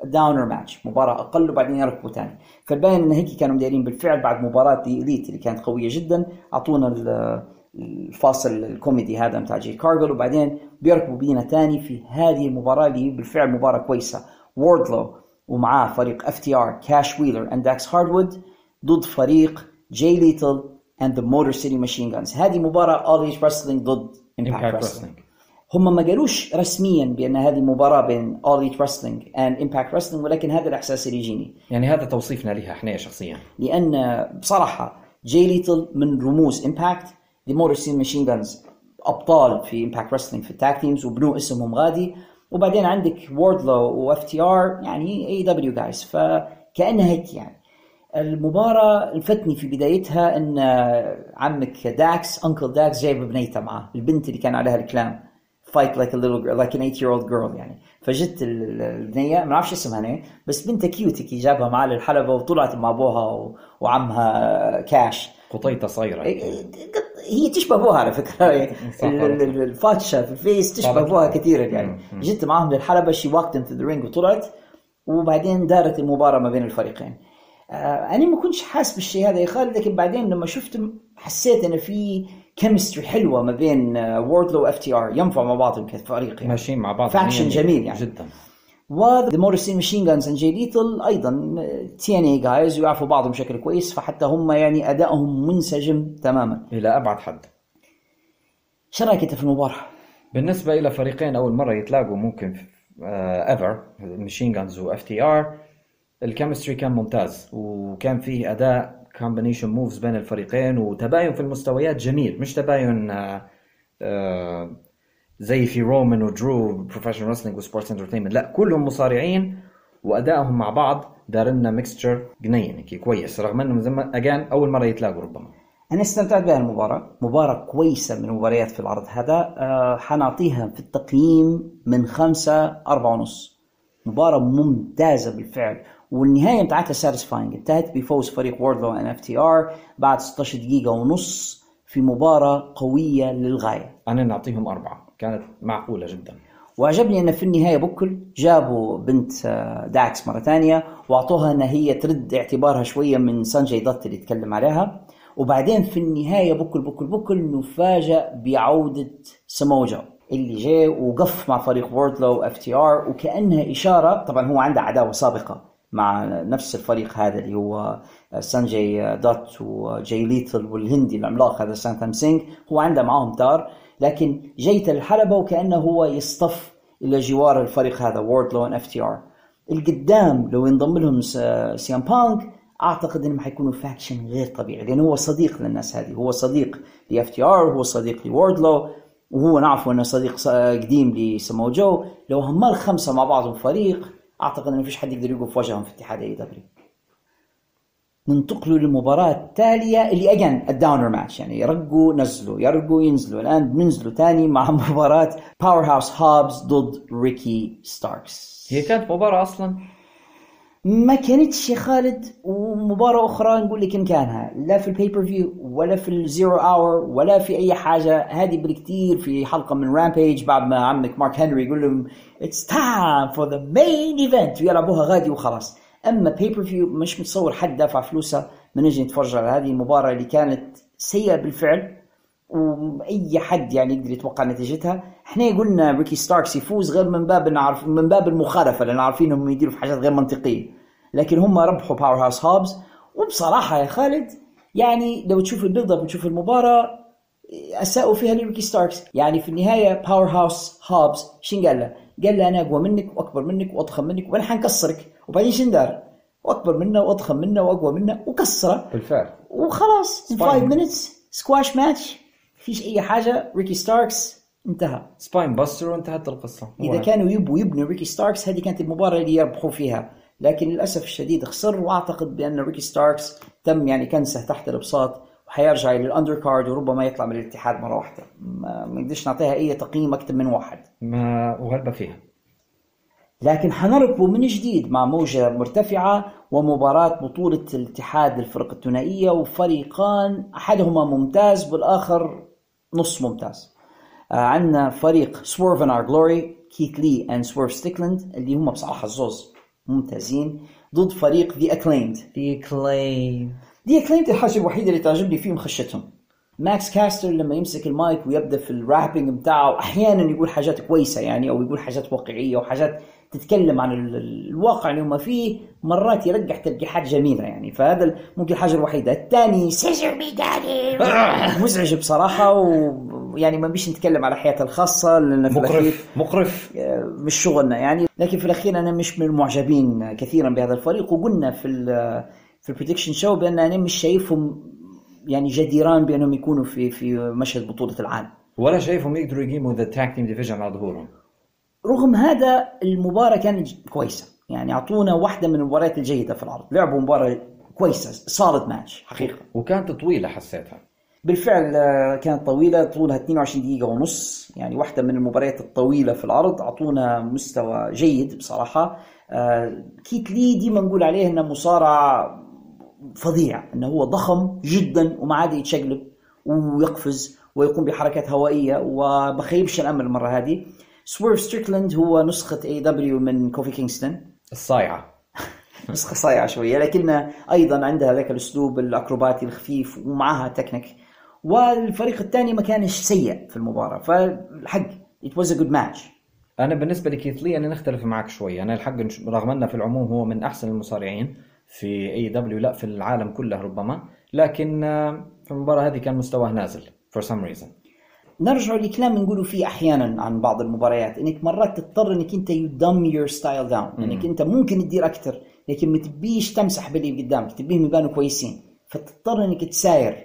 [0.04, 4.84] downer match مباراة أقل وبعدين يركبوا ثاني فالباين إن هيك كانوا مدايرين بالفعل بعد مباراة
[4.84, 7.44] The Elite اللي كانت قوية جدا أعطونا ال-
[7.76, 13.52] الفاصل الكوميدي هذا بتاع جيد كارجل وبعدين بيركبوا بينا تاني في هذه المباراة اللي بالفعل
[13.52, 14.26] مباراة كويسة.
[14.56, 15.14] ووردلو
[15.48, 18.42] ومعاه فريق FTR كاش ويلر and داكس هاردوود
[18.86, 20.64] ضد فريق جاي ليثال
[21.02, 24.76] and the Motor City Machine Guns هذه مباراة All Elite Wrestling ضد Impact.
[24.76, 25.14] Wrestling
[25.74, 30.52] هم ما قالوش رسميا بأن هذه مباراة بين All Elite Wrestling and Impact Wrestling ولكن
[30.52, 31.56] هذا الإحساس اللي يجيني.
[31.72, 33.38] يعني هذا توصيفنا لها إحنا شخصيا.
[33.60, 37.06] لأن بصراحة جاي ليثال من رموز Impact
[37.48, 38.64] the Motor City Machine Guns
[39.06, 42.16] أبطال في Impact Wrestling في ال tag teams وبنوا اسمهم غادي.
[42.52, 47.58] وبعدين عندك ووردلو و FTR يعني AEW guys فكأنها هيك يعني.
[48.16, 50.60] المباراة الفتني في بدايتها إن
[51.38, 55.20] عمك داكس uncle داكس جايب بنيته معاه البنت اللي كان عليها الكلام
[55.64, 57.78] فايت like a little girl like an 8 year old girl يعني.
[58.02, 62.76] فجت ال- ال- البنية ما بعرفش اسمها أنا بس بنتها cutie جابها معاه للحلبة وطلعت
[62.76, 66.24] مع أبوها وعمها كاش قطيطة صغيرة.
[67.30, 68.46] هي تشبه ابوها على فكرة.
[69.04, 70.98] ال- الفاتشة في ال face تشبه صح.
[70.98, 71.98] ابوها كثيرا يعني.
[72.14, 74.46] جت معاهم للحلبة she walked into the ring وطلعت
[75.08, 77.18] وبعدين دارت المباراة ما بين الفريقين.
[77.72, 77.76] آه
[78.16, 80.80] أنا ما كنتش حاسس بالشيء هذا يا خالد لكن بعدين لما شفت
[81.16, 86.48] حسيت إن في chemistry حلوة ما بين ووردلو و FTR ينفعوا مع بعضهم كفريق يعني.
[86.48, 87.10] ماشيين مع بعض.
[87.10, 88.00] faction جميل يعني.
[88.00, 88.26] جدا.
[88.90, 91.30] و the Motor City Machine Guns and جاي ليثال أيضا
[92.00, 97.46] TNA guys ويعرفوا بعضهم بشكل كويس فحتى هم يعني أدائهم منسجم تماما إلى أبعد حد
[98.92, 99.76] شو رايك أنت في المباراة؟
[100.34, 102.56] بالنسبة إلى فريقين أول مرة يتلاقوا ممكن
[103.02, 105.58] ever Machine Guns و FTR ال
[106.24, 112.54] chemistry كان ممتاز وكان فيه أداء combination moves بين الفريقين وتباين في المستويات جميل مش
[112.54, 113.50] تباين آه،
[114.02, 114.76] آه،
[115.40, 119.60] زي في رومان ودرو professional wrestling و sports entertainment لا كلهم مصارعين
[120.04, 124.70] وأدائهم مع بعض دار لنا mixture جنين هيك كويس رغم انهم زي ما again أول
[124.70, 125.48] مرة يتلاقوا ربما.
[125.92, 127.18] أنا استمتعت بها المباراة.
[127.22, 133.62] مباراة كويسة من المباريات في العرض هذا أه حنعطيها في التقييم من خمسة أربعة ونص.
[134.06, 135.84] مباراة ممتازة بالفعل.
[136.12, 142.74] والنهاية بتاعتها satisfying انتهت بفوز فريق ووردلو and FTR بعد 16 دقيقة ونص في مباراة
[142.76, 143.98] قوية للغاية.
[144.08, 145.07] أنا نعطيهم أربعة.
[145.20, 146.34] كانت معقولة جدا.
[146.78, 152.34] وعجبني أن في النهاية بكل جابوا بنت آه، داكس مرة ثانية وأعطوها أن هي ترد
[152.34, 155.08] اعتبارها شوية من سانجي دات اللي تكلم عليها.
[155.38, 159.08] وبعدين في النهاية بكل بكل بكل نفاجأ بعودة
[159.48, 165.12] سموا جو اللي جاء وقف مع فريق ووردلو FTR وكأنها إشارة طبعا هو عنده عداوة
[165.12, 168.02] سابقة مع نفس الفريق هذا اللي هو
[168.40, 173.68] سانجي دات وجاي ليثال والهندي العملاق هذا ساتنام سينغ هو عنده معاهم تار.
[174.02, 179.24] لكن جيت الحلبة وكأنه هو يصطف إلى جوار الفريق هذا ووردلو and FTR
[179.72, 181.22] القدام لو ينضم لهم
[181.76, 186.14] سي ام بانك أعتقد إنهم حيكونوا faction غير طبيعي لأنه هو صديق للناس هذه.
[186.14, 186.78] هو صديق
[187.10, 188.90] ل FTR وهو صديق لوردلو
[189.32, 194.78] وهو نعرفه أنه صديق قديم لسموا جو لو هم الخمسة مع بعضهم فريق أعتقد إنه
[194.78, 196.64] ما فيش حد يقدر يوقف وجههم في اتحاد AEW
[198.28, 202.62] ننتقلوا للمباراة التالية اللي again ال downer match يعني يرقوا نزلوا.
[202.62, 203.42] يرقوا ينزلوا.
[203.42, 205.30] الآن بننزلوا تاني مع مباراة
[205.62, 209.76] باور هاوس هابز ضد ريكي ستاركس هي كانت مباراة أصلا؟
[210.86, 216.10] ما كانتش يا خالد ومباراة أخرى نقول لك إمكانها لا في ال pay-per-view ولا في
[216.10, 218.28] ال Zero Hour ولا في أي حاجة.
[218.30, 222.08] هذه بالكثير في حلقة من Rampage بعد ما عمك مارك هنري يقول لهم
[222.42, 224.62] It's time for the main event.
[224.62, 225.78] ويلعبوها غادي وخلاص.
[226.10, 230.78] أما pay-per-view مش متصور حد دافع فلوسها من نجي نتفرج على هذه المباراة اللي كانت
[230.98, 231.98] سيئة بالفعل
[232.50, 235.04] وأي حد يعني يقدر يتوقع نتيجتها.
[235.26, 239.50] إحنا قلنا ريكي ستاركس يفوز غير من باب نعرف من باب المخالفة لأن عارفين إنهم
[239.50, 240.70] يديروا في حاجات غير منطقية.
[241.14, 242.78] لكن هم ربحوا باور هاوس هابز
[243.16, 244.32] وبصراحة يا خالد
[244.76, 247.00] يعني لو تشوف ال build up وتشوف المباراة
[247.74, 251.94] أساءوا فيها لريكي ستاركس يعني في النهاية باور هاوس هابز شين قال له؟
[252.24, 255.14] قال له أنا أقوى منك وأكبر منك وأضخم منك وأنا حنكسرك.
[255.28, 256.04] وبعدين شين دار؟
[256.44, 258.90] واكبر منه وأضخم منه وأقوى منه وكسره.
[258.94, 259.30] بالفعل.
[259.50, 260.34] وخلاص.
[260.34, 260.74] In 5 Fine.
[260.74, 261.12] minutes.
[261.32, 262.18] squash match
[262.56, 263.52] فيش أي حاجة.
[263.56, 265.02] ريكي ستاركس انتهى.
[265.18, 266.68] spinebuster وانتهت القصة.
[266.80, 270.12] إذا كانوا يبوا يبنوا ريكي ستاركس هذه كانت المباراة اللي يربحوا فيها.
[270.42, 276.36] لكن للأسف الشديد خسر وأعتقد بأن ريكي ستاركس تم يعني كنسه تحت الإبساط وحيرجع لل
[276.36, 278.24] undercard وربما يطلع من الاتحاد مرة واحدة.
[278.42, 280.80] ما ما نقدرش نعطيها أي تقييم أكثر من واحد.
[281.02, 282.16] ما وغلبة فيها.
[283.42, 291.74] لكن حنركبوا من جديد مع موجة مرتفعة ومباراة بطولة الاتحاد للفرق الثنائية وفريقان أحدهما ممتاز
[291.74, 292.44] والآخر
[292.94, 293.76] نص ممتاز.
[294.32, 299.06] آه عندنا فريق Swerve In Our Glory كيث لي and سورف ستريكلاند اللي هم بصراحة
[299.06, 299.54] الزوز
[299.88, 300.60] ممتازين
[300.96, 306.17] ضد فريق The Acclaimed The Acclaimed The Acclaimed الحاجة الوحيدة اللي تعجبني فيهم خشتهم.
[306.60, 311.50] ماكس كاستر لما يمسك المايك ويبدأ في ال rapping بتاعه أحيانا يقول حاجات كويسة يعني
[311.50, 316.58] أو يقول حاجات واقعية وحاجات تتكلم عن ال- ال- الواقع اللي هم فيه مرات يرجح
[316.58, 317.72] ترجيحات جميلة يعني.
[317.72, 319.12] فهذا ممكن الحاجة الوحيدة.
[319.12, 319.72] الثاني
[321.64, 326.72] مزعج بصراحة ويعني ما بيش نتكلم على حياته الخاصة لأن في مقرف مقرف.
[327.18, 328.06] مش شغلنا يعني.
[328.18, 331.68] لكن في الأخير أنا مش من المعجبين كثيرا بهذا الفريق وقلنا في
[332.62, 334.64] في ال prediction show بأن أنا مش شايفهم
[335.28, 338.30] يعني جديران بأنهم يكونوا في في مشهد بطولة العالم.
[338.58, 341.08] ولا شايفهم يقدروا يقيموا the tag team division على ظهورهم.
[341.86, 344.28] رغم هذا المباراة كانت كويسة.
[344.50, 346.66] يعني أعطونا واحدة من المباريات الجيدة في العرض.
[346.72, 347.38] لعبوا مباراة
[347.76, 348.12] كويسة.
[348.12, 349.38] صارت ماتش حقيقة.
[349.54, 350.82] وكانت طويلة حسيتها.
[351.24, 352.84] بالفعل آه، كانت طويلة.
[352.84, 354.52] طولها 22 دقيقة ونص.
[354.56, 356.62] يعني واحدة من المباريات الطويلة في العرض.
[356.62, 359.00] أعطونا مستوى جيد بصراحة.
[359.32, 362.28] آه، كيت لي ديما نقول عليه أنه مصارع
[363.16, 366.08] فظيع أنه هو ضخم جدا وما عاد يتشقلب
[366.46, 370.66] ويقفز ويقوم بحركات هوائية وما خيبش الأمل المرة هذه.
[371.06, 375.14] سويرف ستريكلاند هو نسخة AEW من كوفي كينغستون الصايعة.
[375.90, 380.86] نسخة صايعة شوية لكنها أيضا عندها ذاك الأسلوب الأكروباتي الخفيف ومعها تكنيك
[381.44, 384.90] والفريق الثاني ما كانش سيء في المباراة فالحق
[385.26, 386.00] it was a good match.
[386.60, 388.62] أنا بالنسبة لكيث لي أنا نختلف معك شوي.
[388.62, 388.96] أنا الحق
[389.28, 394.04] رغم أنه في العموم هو من أحسن المصارعين في AEW لا في العالم كله ربما.
[394.34, 396.82] لكن آه، في المباراة هذه كان مستواه نازل
[397.18, 397.66] for some reason.
[398.42, 403.06] نرجع لكلام نقولوا فيه أحيانا عن بعض المباريات إنك مرات تضطر إنك أنت you dumb
[403.06, 407.86] your style down إنك أنت ممكن تدير أكثر لكن ما تبيش تمسح باللي قدامك تبيهم
[407.86, 408.62] يبانوا كويسين.
[408.88, 410.16] فتضطر إنك تساير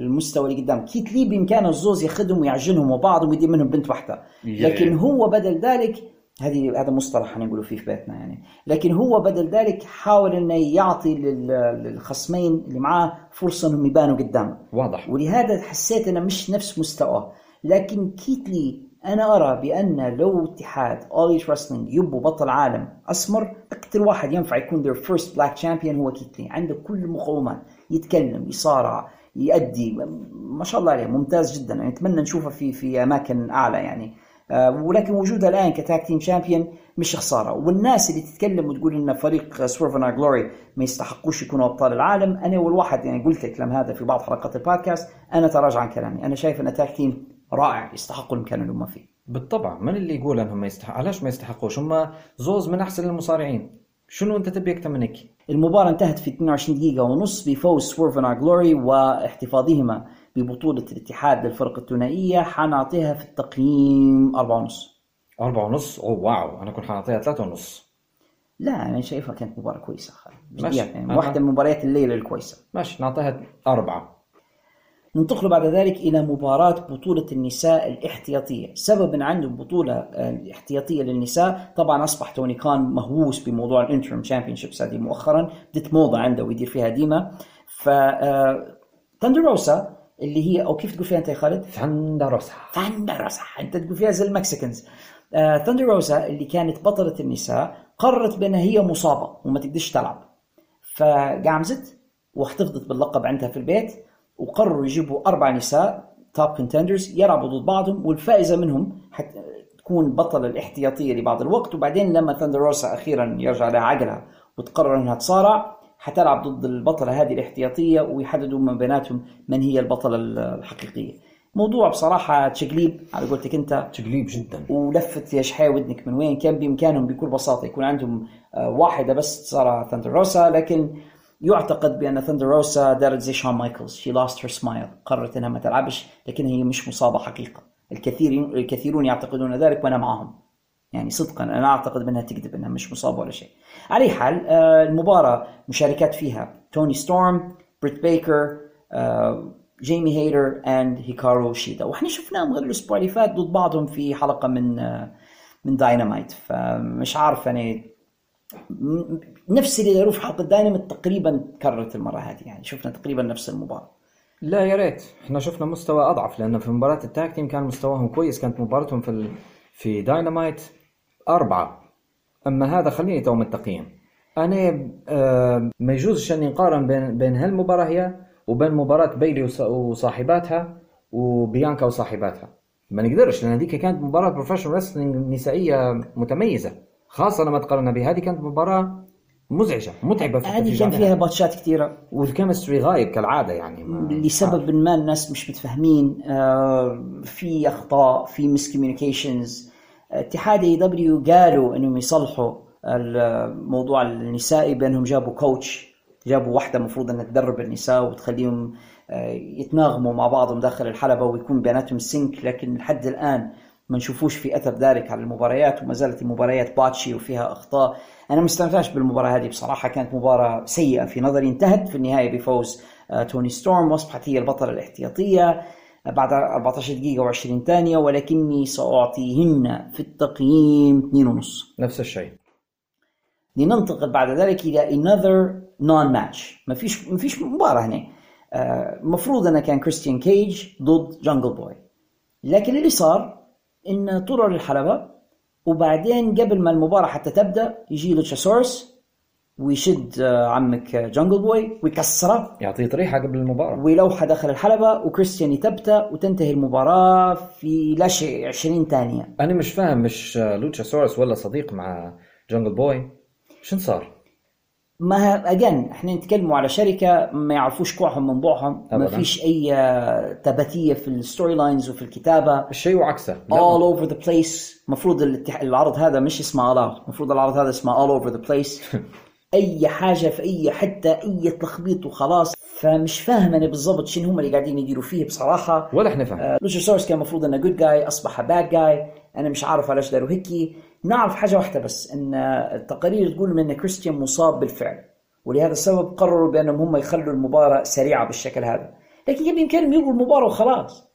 [0.00, 4.22] المستوى اللي قدام كيت لي بإمكانه الزوز ياخذهم ويعجنهم وبعض ويدير منهم بنت واحدة.
[4.44, 5.94] لكن هو بدل ذلك
[6.42, 8.42] هذه هذا مصطلح نقوله فيه في بيتنا يعني.
[8.66, 14.58] لكن هو بدل ذلك حاول إنه يعطي لل- للخصمين اللي معاه فرصة إنهم يبانوا قدام.
[14.72, 15.10] واضح.
[15.10, 17.32] ولهذا حسيت إنه مش نفس مستواه.
[17.64, 24.32] لكن كيتلي أنا أرى بأن لو اتحاد اول رسلينج يبوا بطل عالم أسمر أكثر واحد
[24.32, 29.98] ينفع يكون their first black champion هو كيتلي عنده كل المقومات يتكلم يصارع يأدي.
[30.32, 31.06] ما شاء الله عليه.
[31.06, 31.74] ممتاز جدا.
[31.74, 34.12] يعني أتمنى نشوفه في في أماكن أعلى يعني.
[34.50, 37.52] ولكن وجودها الآن ك tag team champion مش خسارة.
[37.52, 42.36] والناس اللي تتكلم وتقول إن فريق Swerve in Our Glory ما يستحقوش يكونوا أبطال العالم
[42.36, 46.26] أنا أول واحد يعني قلت الكلام هذا في بعض حلقات البودكاست أنا تراجع عن كلامي.
[46.26, 49.06] أنا شايف إن tag team رائع يستحقوا المكان اللي هم فيه.
[49.26, 49.78] بالطبع.
[49.78, 52.06] من اللي يقول إنهم ما يستحق علاش ما يستحقوش؟ هم
[52.36, 53.86] زوز من أحسن المصارعين.
[54.08, 58.27] شنو أنت تبي أكثر من هيك المباراة انتهت في 22 دقيقة ونص بفوز Swerve in
[58.27, 60.04] Our Glory واحتفاظهما
[60.36, 65.02] ببطولة الاتحاد للفرق الثنائية حنعطيها في التقييم أربعة ونص.
[65.40, 66.62] أربعة ونص؟ أوه wow.
[66.62, 67.86] أنا كنت حنعطيها ثلاثة ونص.
[68.58, 70.14] لا أنا شايفها كانت مباراة كويسة.
[70.50, 70.78] ماشي.
[70.78, 71.16] يعني.
[71.16, 72.64] واحدة من مباريات الليلة الكويسة.
[72.74, 74.16] ماشي نعطيها أربعة.
[75.16, 78.74] ننتقل بعد ذلك إلى مباراة بطولة النساء الاحتياطية.
[78.74, 84.22] سبب أن عندهم بطولة آه، احتياطية للنساء طبعا أصبح توني كان مهووس بموضوع ال interim
[84.22, 85.50] championships هذه مؤخرا.
[85.74, 87.38] بدت موضة عنده ويدير فيها ديما.
[87.66, 88.76] ف آه،
[89.20, 94.10] تندروسا اللي هي أو كيف تقول فيها أنت يا خالد؟ ثاندروسا ثاندروسا أنت تقول فيها
[94.10, 94.86] زي ال Mexicans
[95.34, 100.22] آه، ثاندروسا اللي كانت بطلة النساء قررت بأنها هي مصابة وما تقدرش تلعب.
[100.96, 101.98] فقعمزت
[102.34, 103.92] واحتفظت باللقب عندها في البيت
[104.38, 111.42] وقرروا يجيبوا أربع نساء top contenders يلعبوا ضد بعضهم والفائزة منهم حتكون بطلة الاحتياطية لبعض
[111.42, 111.74] الوقت.
[111.74, 114.26] وبعدين لما ثاندروسا أخيرا يرجع لها عقلها
[114.58, 120.16] وتقرر إنها تصارع حتلعب ضد البطلة هذه الاحتياطية ويحددوا من بيناتهم من هي البطلة
[120.54, 121.12] الحقيقية.
[121.54, 123.90] موضوع بصراحة تشقليب على قولتك أنت.
[123.92, 124.64] تقليب جدا.
[124.68, 129.50] ولفت يا شحاي ودنك من وين؟ كان بإمكانهم بكل بساطة يكون عندهم آه، واحدة بس
[129.50, 130.94] صار ثاندر روسا لكن
[131.40, 135.58] يعتقد بأن ثاندر روسا دارت زي شون مايكلز شي لاست هير سمايل قررت إنها ما
[135.58, 137.62] تلعبش لكن هي مش مصابة حقيقة.
[137.92, 140.34] الكثيرون الكثيرون يعتقدون ذلك وأنا معهم.
[140.92, 143.48] يعني صدقا أنا أعتقد انها تكذب أنها مش مصابة ولا شيء.
[143.90, 148.58] على أي حال آه، المباراة مشاركات فيها توني ستورم، بريت بيكر،
[148.92, 154.14] آه، جيمي هيتر and هيكارو شيدا وإحنا شفناهم غير الأسبوع اللي فات ضد بعضهم في
[154.14, 155.12] حلقة من آه،
[155.64, 157.90] من داينامايت فمش عارف يعني
[158.70, 159.18] م-
[159.48, 163.90] نفس اللي داروه في حلقة داينامايت تقريبا تكررت المرة هذه يعني شفنا تقريبا نفس المباراة.
[164.42, 168.40] لا يا ريت إحنا شفنا مستوى أضعف لأنه في مباراة التاك تيم كان مستواهم كويس
[168.40, 169.28] كانت مباراتهم في.
[169.76, 170.62] في داينامايت
[171.28, 171.82] أربعة.
[172.46, 173.88] أما هذا خليني تو من التقييم.
[174.38, 178.14] أنا آه ما يجوزش أني نقارن بين بين هالمباراة هي
[178.46, 180.78] وبين مباراة بيلي وص- وصاحباتها
[181.12, 182.48] وبيانكا وصاحباتها.
[182.90, 186.72] ما نقدرش لأن هذيك كانت مباراة بروفيشنال ريسلينج نسائية متميزة
[187.08, 188.10] خاصة لما تقارنها بها.
[188.10, 189.05] هذه كانت مباراة
[189.50, 190.90] مزعجة متعبة في هذه التفريج كان.
[190.90, 194.12] فيها باتشات كثيرة والكيمستري غايب كالعادة يعني ما...
[194.12, 199.72] لسبب ما الناس مش متفاهمين آه، في أخطاء في miscommunications
[200.12, 202.54] اتحاد AEW قالوا إنهم يصلحوا
[202.84, 208.74] الموضوع النسائي بأنهم جابوا coach جابوا واحدة المفروض إنها تدرب النساء وتخليهم
[209.10, 213.50] آه، يتناغموا مع بعضهم داخل الحلبة ويكون بيناتهم sync لكن لحد الآن
[213.88, 217.96] ما نشوفوش في أثر ذلك على المباريات وما زالت المباريات botchy وفيها أخطاء.
[218.30, 222.82] أنا ما استمتعتش بالمباراة هذه بصراحة كانت مباراة سيئة في نظري انتهت في النهايه بفوز
[223.10, 225.62] آه، توني ستورم وأصبحت هي البطلة الاحتياطية
[226.06, 232.32] آه، بعد 14 دقيقة و20 ثانية ولكني سأعطيهن في التقييم 2.5 نفس الشيء.
[233.56, 238.06] لننتقل بعد ذلك إلى another non match ما فيش ما فيش مباراة هنا.
[238.52, 241.74] آه، المفروض انه كان كريستيان كيج ضد جانجل بوي
[242.44, 243.45] لكن اللي صار
[243.90, 245.08] إن طلعوا للحلبه
[245.66, 248.96] وبعدين قبل ما المباراة حتى تبدأ يجي لوتشاسورس
[249.58, 252.56] ويشد آه، عمك جانجل بوي ويكسره.
[252.60, 253.78] يعطيه طريحة قبل المباراة.
[253.84, 259.34] ويلوحه داخل الحلبة وكريستيان يتبتة وتنتهي المباراة في لا شيء 20 ثانية.
[259.40, 262.14] أنا مش فاهم مش لوتشاسورس هو صديق مع
[262.50, 263.10] جانجل بوي؟
[263.62, 264.15] شن صار؟
[265.00, 269.06] ماهو جايين إحنا نتكلموا على شركة ما يعرفوش كوعهم من بعهم ما.
[269.06, 272.68] فيش أي آه، تباتية في ال storylines وفي الكتابة.
[272.70, 274.84] الشيء وعكسه all over the place.
[274.88, 275.22] المفروض
[275.62, 278.80] العرض هذا مش اسمه out المفروض العرض هذا اسمه all over the place.
[279.54, 282.54] أي حاجة في أي حتة أي تلخبيط وخلاص.
[282.80, 285.90] فمش فاهم أنا بالضبط شنو هم اللي قاعدين يديروا فيه بصراحة.
[285.92, 289.64] ولا إحنا فاهم آه، Luchasaurus كان المفروض إنه جود جاي أصبح bad guy أنا مش
[289.64, 290.76] عارف علاش داروا هيك
[291.08, 292.34] نعرف حاجة واحدة بس إن
[292.74, 295.04] التقارير تقول إن كريستيان مصاب بالفعل
[295.44, 298.94] ولهذا السبب قرروا بأنهم هم يخلوا المباراة سريعة بالشكل هذا.
[299.28, 301.05] لكن كان بامكانهم يلغوا المباراه وخلاص.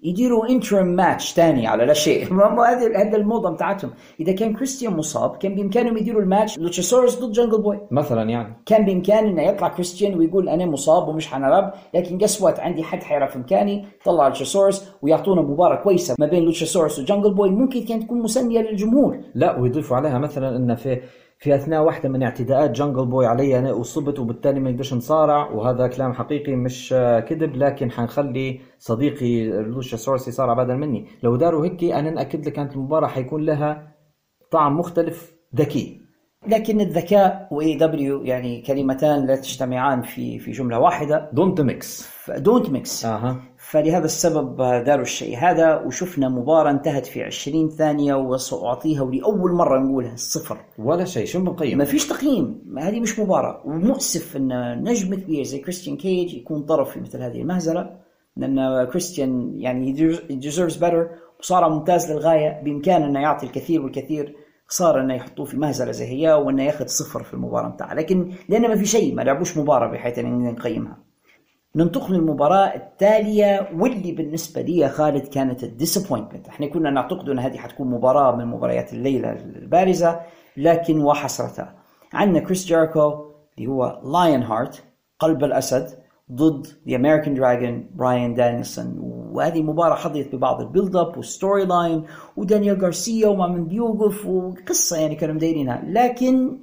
[0.00, 2.24] يديروا interim match ثاني على لا شيء.
[2.34, 3.90] هذا هذا الموضة بتاعتهم.
[4.20, 6.58] إذا كان كريستيان مصاب كان بإمكانهم يديروا الماتش.
[6.58, 8.56] لوتشيسورس ضد جنجل بوي مثلا يعني.
[8.66, 11.74] كان بامكان إنه يطلع كريستيان ويقول أنا مصاب ومش حنلعب.
[11.94, 13.86] لكن guess what عندي حد حيعرف مكاني.
[14.04, 19.18] طلع لوتشيسورس ويعطونا مباراة كويسة ما بين لوتشيسورس وجنجل بوي ممكن كانت تكون مسليه للجمهور.
[19.34, 21.00] لا ويضيفوا عليها مثلا إن في
[21.44, 25.86] في أثناء واحدة من اعتداءات جنجل بوي علي أنا أصبت وبالتالي ما نقدرش نصارع وهذا
[25.86, 26.94] كلام حقيقي مش
[27.28, 31.06] كذب لكن حنخلي صديقي لوشا سورس يصارع بدل مني.
[31.22, 33.94] لو داروا هيك أنا نأكد لك كانت المباراة حيكون لها
[34.50, 36.00] طعم مختلف ذكي.
[36.48, 41.30] لكن الذكاء و AEW يعني كلمتان لا تجتمعان في في جملة واحدة.
[41.32, 43.40] don't mix don't mix أها.
[43.74, 50.14] فلهذا السبب داروا الشيء هذا وشفنا مباراة انتهت في 20 ثانية وسأعطيها ولأول مرة نقولها
[50.14, 53.62] الصفر ولا شيء شو بنقيم ما فيش تقييم هذه مش مباراة.
[53.64, 57.96] ومؤسف أن نجم كبير زي كريستيان كيج يكون طرف في مثل هذه المهزلة
[58.36, 59.96] لأن كريستيان يعني
[60.42, 61.06] deserves better
[61.40, 64.36] مصارع ممتاز للغاية بإمكانه أنه يعطي الكثير والكثير
[64.68, 68.68] خسارة إنه يحطوه في مهزلة زي هي وإنه ياخذ صفر في المباراة بتاعها لكن لأنه
[68.68, 71.03] ما في شيء ما لعبوش مباراة بحيث ان نقيمها.
[71.76, 77.38] ننتقل للمباراة التالية واللي بالنسبة لي يا خالد كانت ال disappointment إحنا كنا نعتقد إن
[77.38, 80.20] هذه حتكون مباراة من مباريات الليلة البارزة
[80.56, 81.74] لكن وحسرتها
[82.12, 83.24] عندنا كريس جيريكو
[83.58, 84.84] اللي هو Lionheart
[85.18, 88.96] قلب الأسد ضد the American Dragon براين دانيلسون
[89.32, 92.04] وهذه مباراة حظيت ببعض ال build up وال storyline
[92.36, 96.58] ودانيال غارسيا ومع من بيوقف وقصة يعني كانوا مدايرينها لكن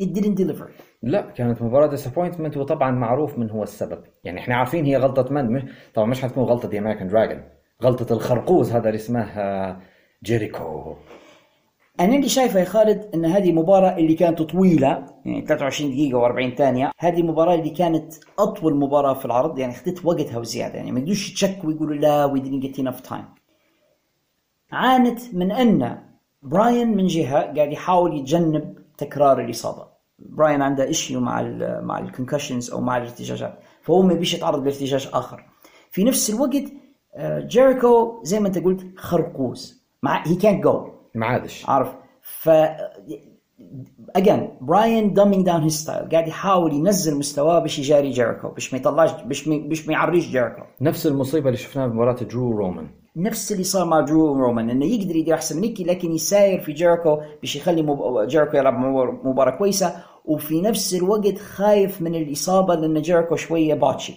[0.00, 0.70] it didn't deliver.
[1.02, 4.04] لا كانت مباراة disappointment وطبعا معروف من هو السبب.
[4.24, 5.62] يعني إحنا عارفين هي غلطة من مش
[5.94, 7.42] طبعا مش حتكون غلطة the American Dragon
[7.82, 9.80] غلطة الخرقوز هذا اللي اسمه آه،
[10.24, 10.96] جيريكو
[12.00, 16.56] أنا اللي شايفه يا خالد إن هذه مباراة اللي كانت طويلة يعني 23 دقيقة و40
[16.56, 16.92] ثانية.
[16.98, 20.74] هذه المباراه اللي كانت أطول مباراة في العرض يعني اخذت وقتها وزيادة.
[20.74, 23.24] يعني ما يقدروش يتشكوا ويقولوا لا we didn't get enough time.
[24.72, 25.98] عانت من أن
[26.42, 29.87] براين من جهة قاعد يحاول يتجنب تكرار الإصابة.
[30.18, 33.58] براين عنده issue مع ال مع ال concussions أو مع الارتجاجات.
[33.82, 35.44] فهو ما بيش يتعرض لارتجاج آخر.
[35.90, 36.64] في نفس الوقت
[37.14, 39.82] آه، جيريكو زي ما أنت قلت خرقوز.
[40.02, 42.48] مع هي كانت جو ما عادش عارف؟ ف
[44.16, 48.78] again براين dumbing down his style قاعد يحاول ينزل مستواه باش يجاري جيريكو باش ما
[48.78, 50.62] يطلعش باش ما باش ما يعريش جيريكو.
[50.80, 52.86] نفس المصيبة اللي شفناها في مباراة درو رومان.
[53.16, 56.72] نفس اللي صار مع درو رومان إنه يقدر يدير أحسن من هيكي لكن يساير في
[56.72, 58.26] جيريكو باش يخلي مب...
[58.26, 59.92] جيريكو يلعب مبار- مباراة كويسة
[60.24, 64.14] وفي نفس الوقت خايف من الإصابة لأن جيريكو شوية botchy.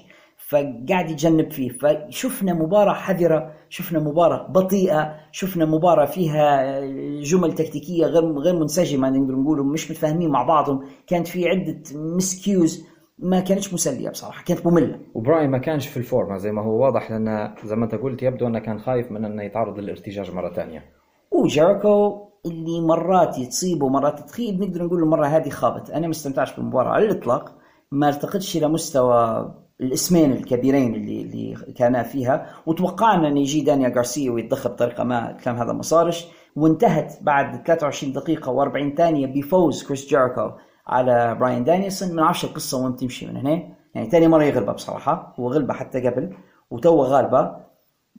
[0.52, 1.70] فقاعد يتجنب فيه.
[1.70, 6.80] فشفنا مباراة حذرة شفنا مباراة بطيئة شفنا مباراة فيها
[7.22, 10.84] جمل تكتيكية غير غير منسجمة نقدر نقول مش متفاهمين مع بعضهم.
[11.08, 12.86] كانت في عدة مسكيوز
[13.20, 15.00] ما كانتش مسلية بصراحة كانت مملة.
[15.14, 18.48] وبراين ما كانش في الفورمة زي ما هو واضح لأن زي ما أنت قلت يبدو
[18.48, 20.84] أنه كان خايف من أنه يتعرض للارتجاج مرة ثانية
[21.32, 25.90] وجيريكو اللي مرات تصيب ومرات تخيب نقدر نقول المرة هذه خابت.
[25.90, 27.56] أنا ما استمتعتش بالمباراة على الإطلاق
[27.92, 29.52] ما ارتقتش إلى مستوى
[29.82, 32.48] الاسمين الكبيرين اللي اللي كانا فيها.
[32.66, 36.26] وتوقعنا أن يجي دانيال غارسيا ويتدخل بطريقة ما الكلام هذا ما صارش
[36.56, 40.52] وانتهت بعد 23 دقيقة و40 ثانية بفوز كريس جيريكو
[40.88, 43.70] على براين دانيلسون ما نعرفش القصة وين تمشي من هنا.
[43.96, 45.34] يعني ثاني مرة يغلبها بصراحة.
[45.40, 46.36] هو غلبها حتى قبل.
[46.72, 47.56] وتو غالبة.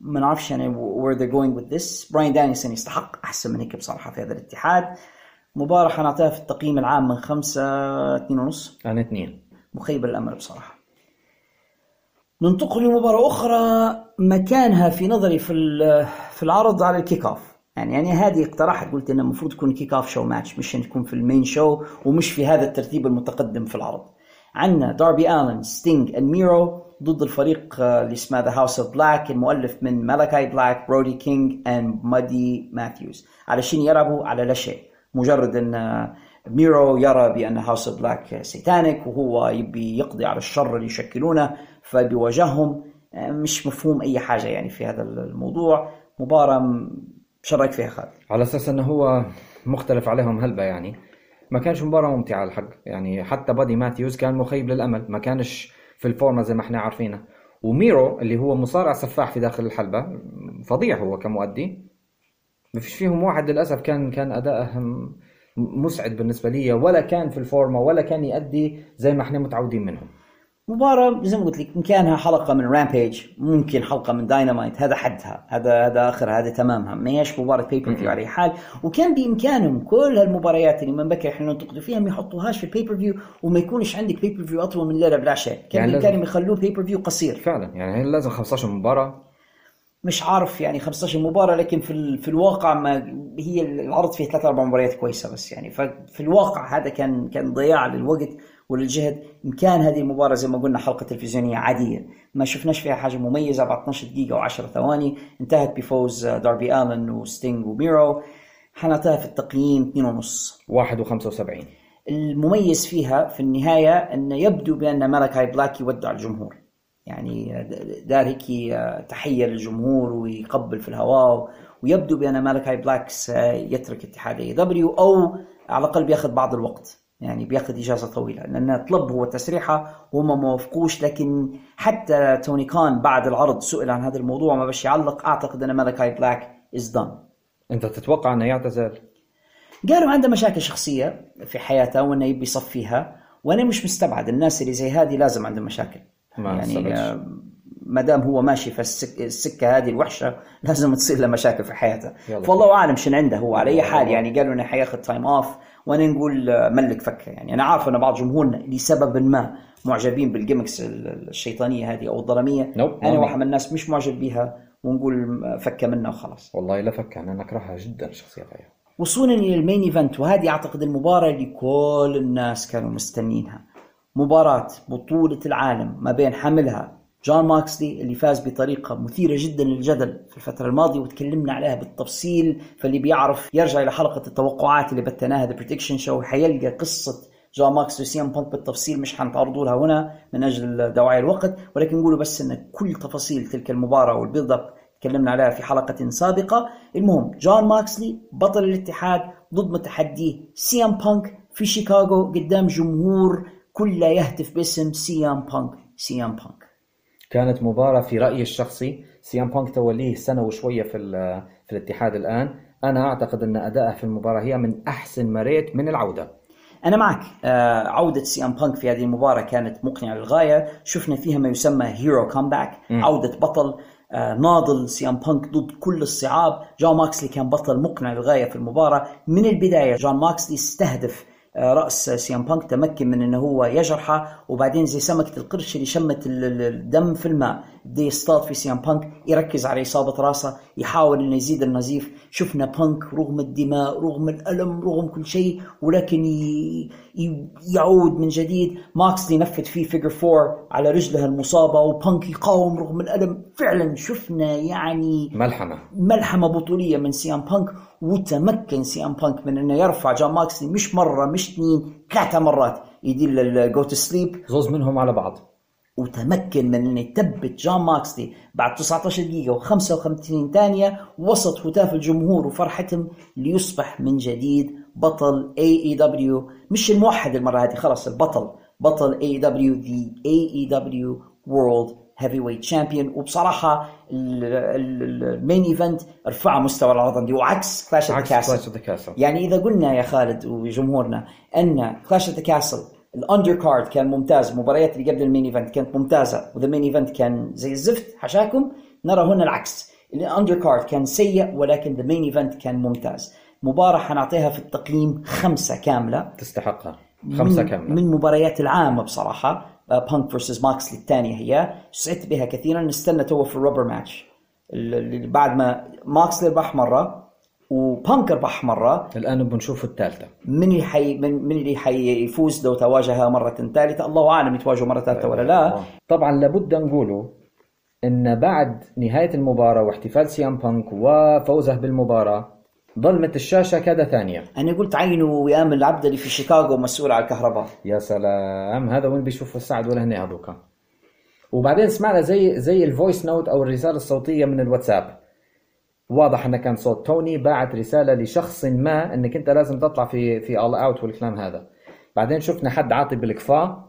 [0.00, 2.12] ما نعرفش يعني where they're going with this.
[2.12, 4.84] براين دانيلسون يستحق أحسن من هيك بصراحة في هذا الاتحاد.
[5.56, 7.62] مباراة حنعطيها في التقييم العام من خمسة
[8.16, 8.78] اثنين ونص.
[8.86, 9.48] أنا اثنين.
[9.74, 10.71] مخيب الأمل بصراحة.
[12.42, 15.54] ننتقل لمباراة أخرى مكانها في نظري في
[16.32, 17.38] في العرض على ال kick off
[17.76, 21.12] يعني يعني هذه اقترحت قلت انه المفروض تكون kick off show match مش تكون في
[21.12, 24.04] ال main show ومش في هذا الترتيب المتقدم في العرض.
[24.54, 29.30] عندنا داربي الن ستينج and ميرو ضد الفريق آه، اللي اسمه the House of Black
[29.30, 34.82] المؤلف من مالاكاي بلاك برودي كينج and بادي ماثيوز علشان يلعبوا على لا شيء.
[35.14, 36.14] مجرد إن آه،
[36.50, 41.56] ميرو يرى بأن House of Black satanic وهو يبي يقضي على الشر اللي يشكلونه.
[41.82, 45.90] فبيواجههم آه، مش مفهوم أي حاجة يعني في هذا الموضوع.
[46.20, 46.88] مباراة
[47.42, 49.24] شو رايك فيها خالد؟ على أساس أنه هو
[49.66, 50.96] مختلف عليهم هلبة يعني.
[51.50, 53.24] ما كانش مباراة ممتعة على الحق يعني.
[53.24, 55.06] حتى بادي ماتيوز كان مخيب للأمل.
[55.08, 57.24] ما كانش في الفورمة زي ما إحنا عارفينه.
[57.62, 60.06] وميرو اللي هو مصارع سفاح في داخل الحلبة
[60.64, 61.92] فظيع هو كمؤدي.
[62.74, 64.82] ما فيش فيهم واحد للأسف كان كان أداءه
[65.56, 70.08] مسعد بالنسبة لي ولا كان في الفورمة ولا كان يأدي زي ما إحنا متعودين منهم.
[70.68, 74.94] مباراة زي ما قلت لك إن كانها حلقة من Rampage ممكن حلقة من داينامايت هذا
[74.94, 76.94] حدها هذا هذا آخرها هذا تمامها.
[76.94, 78.52] ما هيش مباراة pay-per-view على حال.
[78.82, 83.14] وكان بإمكانهم كل هالمباريات اللي من بكر إحنا ننتقدوا فيها ما يحطوهاش في ال pay-per-view
[83.42, 87.34] وما يكونش عندك pay-per-view أطول من ليلة بالعشاء كان يعني بإمكانهم لازم- يخلوه pay-per-view قصير.
[87.36, 87.70] فعلا.
[87.74, 89.14] يعني هي لازم 15 مباراة.
[90.04, 92.96] مش عارف يعني 15 مباراة لكن في ال- في الواقع ما
[93.38, 95.70] هي العرض فيه ثلاث أربع مباريات كويسة بس يعني.
[95.70, 98.28] ففي الواقع هذا كان كان ضياع للوقت.
[98.68, 99.22] وللجهد.
[99.44, 102.06] إن كان هذه المباراة زي ما قلنا حلقة تلفزيونية عادية.
[102.34, 105.16] ما شفناش فيها حاجة مميزة بعد 12 دقيقة و10 ثواني.
[105.40, 108.22] انتهت بفوز داربي آلن وستينج وميرو.
[108.74, 111.64] حنعطيها في التقييم 2.5 1 و75
[112.08, 116.56] المميز فيها في النهاية أن يبدو بأن مالكاي بلاك يودع الجمهور.
[117.06, 117.66] يعني
[118.06, 118.74] دار هيك
[119.08, 121.48] تحية للجمهور ويقبل في الهواء
[121.82, 125.36] ويبدو بأن مالكاي بلاك سيترك اتحاد AEW أو
[125.68, 127.01] على الأقل بياخذ بعض الوقت.
[127.22, 133.02] يعني بياخذ إجازة طويلة لأن طلب هو تسريحة وهم ما وافقوش لكن حتى توني كان
[133.02, 137.08] بعد العرض سئل عن هذا الموضوع ما بش يعلق أعتقد أن مالكاي بلاك is done.
[137.70, 138.98] أنت تتوقع أنه يعتزل؟
[139.88, 144.90] قالوا عنده مشاكل شخصية في حياته وأنه يبي يصفيها وأنا مش مستبعد الناس اللي زي
[144.90, 146.00] هذه لازم عندهم مشاكل.
[146.38, 146.94] ما يعني.
[146.94, 147.26] آه،
[147.86, 149.20] ما دام هو ماشي في السك...
[149.20, 152.12] السكة هذه الوحشة لازم تصير له مشاكل في حياته.
[152.28, 152.42] يلا.
[152.42, 153.56] فالله أعلم شنو عنده هو.
[153.56, 155.56] على أي حال يعني قالوا إنه حياخذ time off
[155.86, 157.30] وأنا نقول آه، ملك فكة.
[157.30, 159.54] يعني أنا عارف أن بعض جمهورنا لسبب ما
[159.84, 162.72] معجبين بال gimmicks ال- الشيطانية هذه أو الظلامية.
[162.76, 163.04] Nope.
[163.04, 166.50] أنا واحد من الناس مش معجب بها ونقول آه، فكة منها وخلاص.
[166.54, 168.68] والله لا فك أنا نكرهها جدا الشخصيه غير
[168.98, 173.64] وصولا إلى ال main event وهذه أعتقد المباراة اللي كل الناس كانوا مستنينها.
[174.16, 176.92] مباراة بطولة العالم ما بين حاملها
[177.24, 182.98] جون ماكسلي اللي فاز بطريقة مثيرة جدا للجدل في الفترة الماضية وتكلمنا عليها بالتفصيل فاللي
[182.98, 188.25] بيعرف يرجع إلى حلقة التوقعات اللي بثيناها the prediction show حيلقى قصة جون ماكسلي وسي
[188.25, 192.66] ام بانك بالتفصيل مش حنتعرضوا لها هنا من أجل دواعي الوقت ولكن نقولوا بس إن
[192.72, 196.68] كل تفاصيل تلك المباراة وال build up تكلمنا عليها في حلقة سابقة.
[196.96, 199.20] المهم جون ماكسلي بطل الاتحاد
[199.54, 205.70] ضد متحديه سي ام بانك في شيكاغو قدام جمهور كله يهتف باسم سي ام بانك
[205.96, 206.61] سي ام بانك
[207.32, 209.04] كانت مباراة في رأيي الشخصي.
[209.22, 210.98] سي ام بانك توا ليه سنة وشوية في
[211.66, 212.54] في الاتحاد الآن.
[212.84, 216.30] أنا أعتقد أن أداءه في المباراة هي من أحسن ما ريت من العودة.
[216.86, 217.20] أنا معك.
[217.44, 220.68] آه عودة سي ام بانك في هذه المباراة كانت مقنعة للغاية.
[220.84, 223.74] شفنا فيها ما يسمى hero comeback عودة بطل.
[224.12, 226.60] آه ناضل سي ام بانك ضد كل الصعاب.
[226.80, 229.06] جون ماكسلي كان بطل مقنع للغاية في المباراة.
[229.28, 231.26] من البداية جون ماكسلي استهدف
[231.56, 236.26] رأس سي ام بانك تمكن من إنه هو يجرحه وبعدين زي سمكة القرش اللي شمت
[236.26, 237.64] ال- ال- الدم في الماء.
[237.84, 242.28] بده يصطاد في سي ام بانك يركز على إصابة راسه يحاول إنه يزيد النزيف.
[242.30, 246.90] شفنا بانك رغم الدماء رغم الألم رغم كل شيء ولكن ي...
[247.14, 247.48] ي...
[247.74, 248.78] يعود من جديد.
[248.94, 253.42] ماكسلي نفذ فيه figure four على رجله المصابة وبانك يقاوم رغم الألم.
[253.54, 255.78] فعلا شفنا يعني ملحمة.
[255.96, 257.68] ملحمة بطولية من سي ام بانك
[258.02, 262.80] وتمكن سي ام بانك من إنه يرفع جون ماكسلي مش مرة مش اثنين ثلاثة مرات
[263.02, 265.51] يدير ال go to sleep زوز منهم على بعض.
[265.96, 273.08] وتمكن من إنه يثبت جون ماكسلي بعد 19 دقيقة و55 ثانية وسط هتاف الجمهور وفرحتهم
[273.36, 280.10] ليصبح من جديد بطل AEW مش الموحد المرة هذه خلاص البطل بطل اي دبليو ذا
[280.26, 287.32] اي اي دبليو وورلد هيفي ويت تشامبيون وبصراحة ال main event رفع مستوى العرض عندي
[287.32, 288.30] وعكس Clash of
[288.66, 291.26] of the Castle يعني إذا قلنا يا خالد وجمهورنا
[291.56, 294.50] إن Clash the Castle ال undercard كان ممتاز.
[294.50, 298.16] المباريات اللي قبل ال main event كانت ممتازة و the main event كان زي الزفت
[298.18, 298.72] حشاكم.
[299.04, 299.92] نرى هنا العكس.
[300.14, 303.34] ال undercard كان سيء ولكن the main event كان ممتاز.
[303.62, 306.32] مباراة حنعطيها في التقييم خمسة كاملة.
[306.38, 306.96] تستحقها.
[307.38, 307.94] خمسة من, كاملة.
[307.94, 309.66] من مباريات العامة بصراحة.
[309.88, 311.74] بانك versus ماكسلي الثانية هي.
[311.92, 312.82] سعدت بها كثيرا.
[312.82, 314.26] نستنى توا في ال rubber match
[314.72, 317.21] اللي بعد ما ماكسلي ربح مرة.
[317.72, 319.10] وبانك ربح مرة.
[319.16, 320.26] الآن بنشوف الثالثة.
[320.44, 325.00] من اللي حي من, من اللي حيفوز لو تواجه مرة ثالثة؟ الله أعلم يتواجهوا مرة
[325.00, 325.78] ثالثة ولا لا.
[326.08, 327.30] طبعا لابد نقوله
[328.04, 332.48] إن بعد نهاية المباراة واحتفال سي ام بانك وفوزه بالمباراة
[333.00, 334.44] ظلمت الشاشة كذا ثانية.
[334.58, 337.66] أنا قلت عينوا وئام العبد اللي في شيكاغو مسؤول على الكهرباء.
[337.84, 340.50] يا سلام هذا وين بيشوف السعد ولا هني هذوك
[341.52, 345.21] وبعدين سمعنا زي زي ال voice note أو الرسالة الصوتية من الواتساب.
[346.12, 350.58] واضح انه كان صوت توني باعت رسالة لشخص ما أنك أنت لازم تطلع في في
[350.58, 351.66] All Out والكلام هذا.
[352.16, 353.84] بعدين شفنا حد عاطي بالقفاء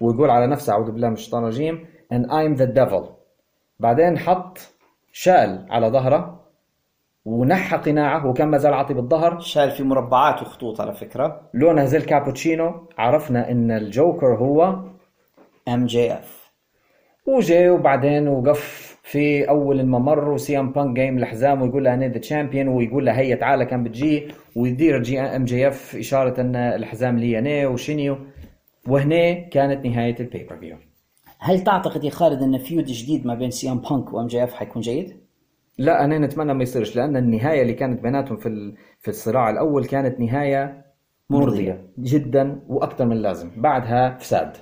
[0.00, 3.04] ويقول على نفسه أعوذ بالله من الشيطان الرجيم and I'm the devil.
[3.80, 4.58] بعدين حط
[5.12, 6.40] شال على ظهره
[7.24, 9.40] ونحى قناعه وكان ما زال عاطي بالظهر.
[9.40, 11.40] شايل في مربعات وخطوط على فكرة.
[11.54, 12.88] لونها زي الكابوتشينو.
[12.98, 14.78] عرفنا إن الجوكر هو
[15.68, 16.52] ام جي اف
[17.26, 22.08] وجاي وبعدين وقف في أول الممر وسي إم بانك جاي من الحزام ويقول له أنا
[22.08, 24.28] the champion ويقول له هيا تعالى كان بتجي.
[24.56, 28.18] ويدير جي إم جي إف إشارة إن الحزام لي أنا وشنيو.
[28.88, 30.76] وهنا كانت نهاية ال pay-per-view
[31.38, 34.54] هل تعتقد يا خالد إن feud جديد ما بين سي إم بانك وإم جي إف
[34.54, 35.16] حيكون جيد؟
[35.78, 40.20] لا أنا نتمنى ما يصيرش لأن النهاية اللي كانت بيناتهم في في الصراع الأول كانت
[40.20, 40.84] نهاية
[41.30, 43.50] مرضية جدا وأكثر من اللازم.
[43.56, 44.56] بعدها فساد.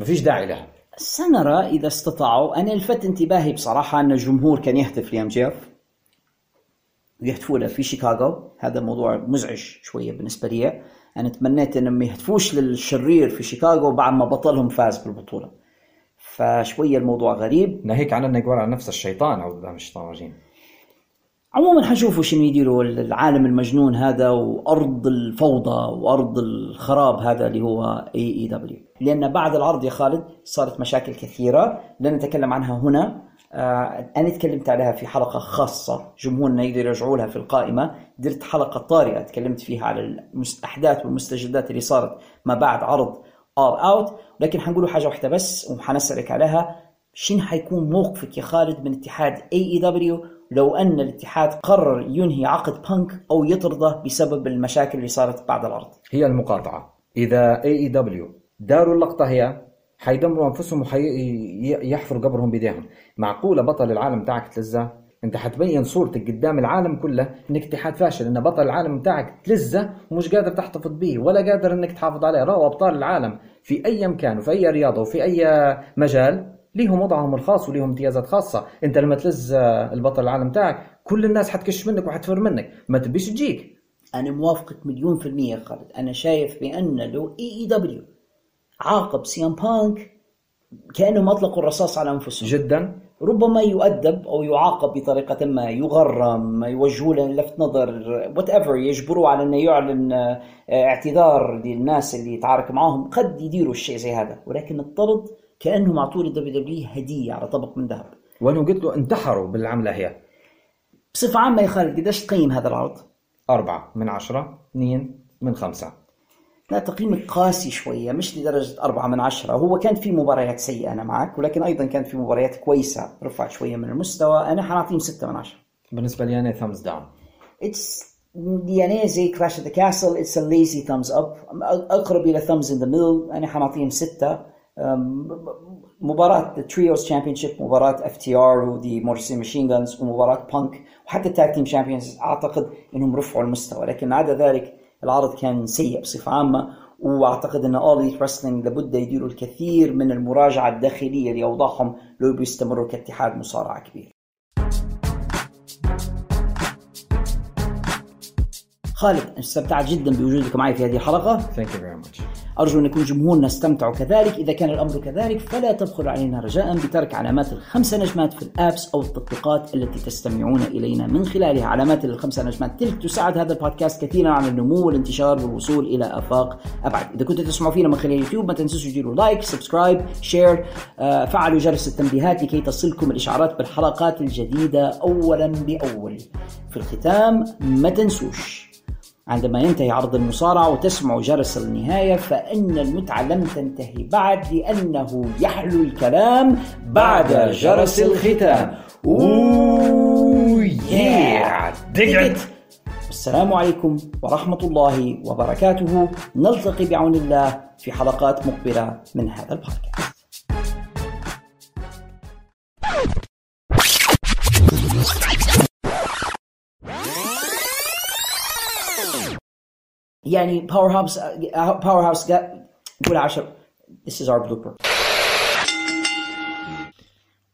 [0.00, 0.73] ما فيش داعي لها.
[0.96, 2.60] سنرى إذا استطاعوا.
[2.60, 5.68] أنا لفت انتباهي بصراحة أن الجمهور كان يهتف لام جي اف
[7.20, 8.50] يهتفوا له في شيكاغو.
[8.58, 10.82] هذا موضوع مزعج شوية بالنسبة لي.
[11.16, 15.50] أنا تمنيت انهم ما يهتفوش للشرير في شيكاغو بعد ما بطلهم فاز بالبطولة.
[16.16, 17.86] فشوية الموضوع غريب.
[17.86, 20.43] ناهيك عن أنه يقول على نفس الشيطان أو الشيطان الرجيم
[21.54, 28.78] عموما حنشوفوا شنو يديروا العالم المجنون هذا وأرض الفوضى وأرض الخراب هذا اللي هو AEW
[29.00, 31.80] لأن بعد العرض يا خالد صارت مشاكل كثيرة.
[32.00, 33.22] لن نتكلم عنها هنا.
[33.52, 36.12] آه أنا تكلمت عليها في حلقة خاصة.
[36.18, 37.94] جمهورنا يقدر يرجعوا لها في القائمة.
[38.18, 43.16] درت حلقة طارئة تكلمت فيها على الاحداث والمستجدات اللي صارت ما بعد عرض
[43.58, 46.76] All Out لكن حنقولوا حاجة واحدة بس وحنسألك عليها.
[47.14, 53.12] شنو حيكون موقفك يا خالد من اتحاد AEW لو أن الاتحاد قرر ينهي عقد بانك
[53.30, 55.90] أو يطرده بسبب المشاكل اللي صارت بعد العرض.
[56.10, 56.26] هي
[57.64, 58.28] AEW
[58.60, 59.60] داروا اللقطة هي
[59.98, 62.86] حيدمروا أنفسهم وحيحفروا قبرهم بإيديهم.
[63.16, 68.42] معقولة بطل العالم تاعك تلزه؟ أنت حتبين صورتك قدام العالم كله إنك اتحاد فاشل إن
[68.42, 72.44] بطل العالم تاعك تلزه ومش قادر تحتفظ به ولا قادر إنك تحافظ عليه.
[72.44, 75.46] راوا أبطال العالم في أي مكان وفي أي رياضة وفي أي
[75.96, 76.53] مجال.
[76.74, 78.66] ليهم وضعهم الخاص وليهم امتيازات خاصة.
[78.84, 82.70] انت لما تلز البطل العالم تاعك كل الناس حتكش منك وحتفر منك.
[82.88, 83.74] ما تبيش تجيك.
[84.14, 85.92] أنا موافقك مليون في المية خالد.
[85.98, 88.02] أنا شايف بأن لو AEW
[88.80, 90.10] عاقب CM Punk
[90.94, 92.48] كانهم اطلقوا الرصاص على أنفسهم.
[92.48, 93.00] جدا.
[93.22, 97.90] ربما يؤدب أو يعاقب بطريقة ما يغرم يوجهوا له لفت نظر
[98.36, 103.10] whatever يجبروه على أنه يعلن آه، اعتذار للناس اللي يتعارك معاهم.
[103.10, 104.38] قد يديروا الشيء زي هذا.
[104.46, 105.24] ولكن الطرد
[105.60, 108.06] كأنهم اعطوا لل WWE هدية على طبق من ذهب.
[108.40, 110.16] وأنا قلت له انتحروا بالعملة هي.
[111.14, 112.98] بصفة عامة يا خالد قديش تقيم هذا العرض؟
[113.50, 115.92] أربعة من عشرة اثنين من خمسة.
[116.70, 119.52] لا تقييمك قاسي شوية مش لدرجة أربعة من عشرة.
[119.52, 123.18] هو كان في مباريات سيئة أنا معك ولكن أيضا كانت في مباريات كويسة.
[123.22, 125.58] رفعت شوية من المستوى أنا حنعطيهم ستة من عشرة.
[125.92, 127.06] بالنسبة لي أنا thumbs down
[127.64, 128.14] It's
[128.66, 131.54] يعني زي Clash at the Castle it's a lazy thumbs up.
[131.90, 134.53] أقرب إلى thumbs in the middle أنا حنعطيهم ستة.
[134.78, 135.28] أم،
[136.00, 141.54] مباراة Trios Championship مباراة FTR و Motor City Machine Guns ومباراة بانك وحتى ال tag
[141.54, 146.84] team champions أعتقد إنهم رفعوا المستوى لكن عدا ذلك العرض كان سيء بصفة عامة.
[147.00, 153.36] وأعتقد إن اول ايت رسلينج لابد يديروا الكثير من المراجعة الداخلية لأوضاعهم لو بيستمروا كاتحاد
[153.36, 154.10] مصارعة كبير
[158.94, 161.38] خالد استمتعت جدا بوجودك معي في هذه الحلقة.
[161.38, 162.43] Thank you very much.
[162.60, 167.14] أرجو أن يكون جمهورنا استمتعوا كذلك إذا كان الأمر كذلك فلا تبخلوا علينا رجاء بترك
[167.14, 171.66] علامات الخمسة نجمات في الآبس أو التطبيقات التي تستمعون إلينا من خلالها.
[171.66, 177.14] علامات الخمسة نجمات تلك تساعد هذا البودكاست كثيرا على النمو والانتشار والوصول إلى آفاق أبعد.
[177.14, 180.64] إذا كنتوا تسمعوا فينا من خلال يوتيوب ما تنسوش تديروا like subscribe share
[180.98, 186.18] آه، فعلوا جرس التنبيهات لكي تصلكم الإشعارات بالحلقات الجديدة أولا بأول.
[186.70, 188.63] في الختام ما تنسوش.
[189.28, 196.56] عندما ينتهي عرض المصارعة وتسمع جرس النهاية فإن المتعة لم تنتهي بعد لأنه يحلو الكلام
[196.86, 198.74] بعد جرس الختام.
[199.06, 200.68] أوه.
[203.10, 206.08] السلام عليكم ورحمة الله وبركاته.
[206.36, 210.13] نلتقي بعون الله في حلقات مقبلة من هذا البودكاست.
[220.26, 221.18] يعني Powerhouse
[221.58, 222.32] Powerhouse
[223.06, 223.46] قول عشر
[224.06, 225.03] This is our blooper.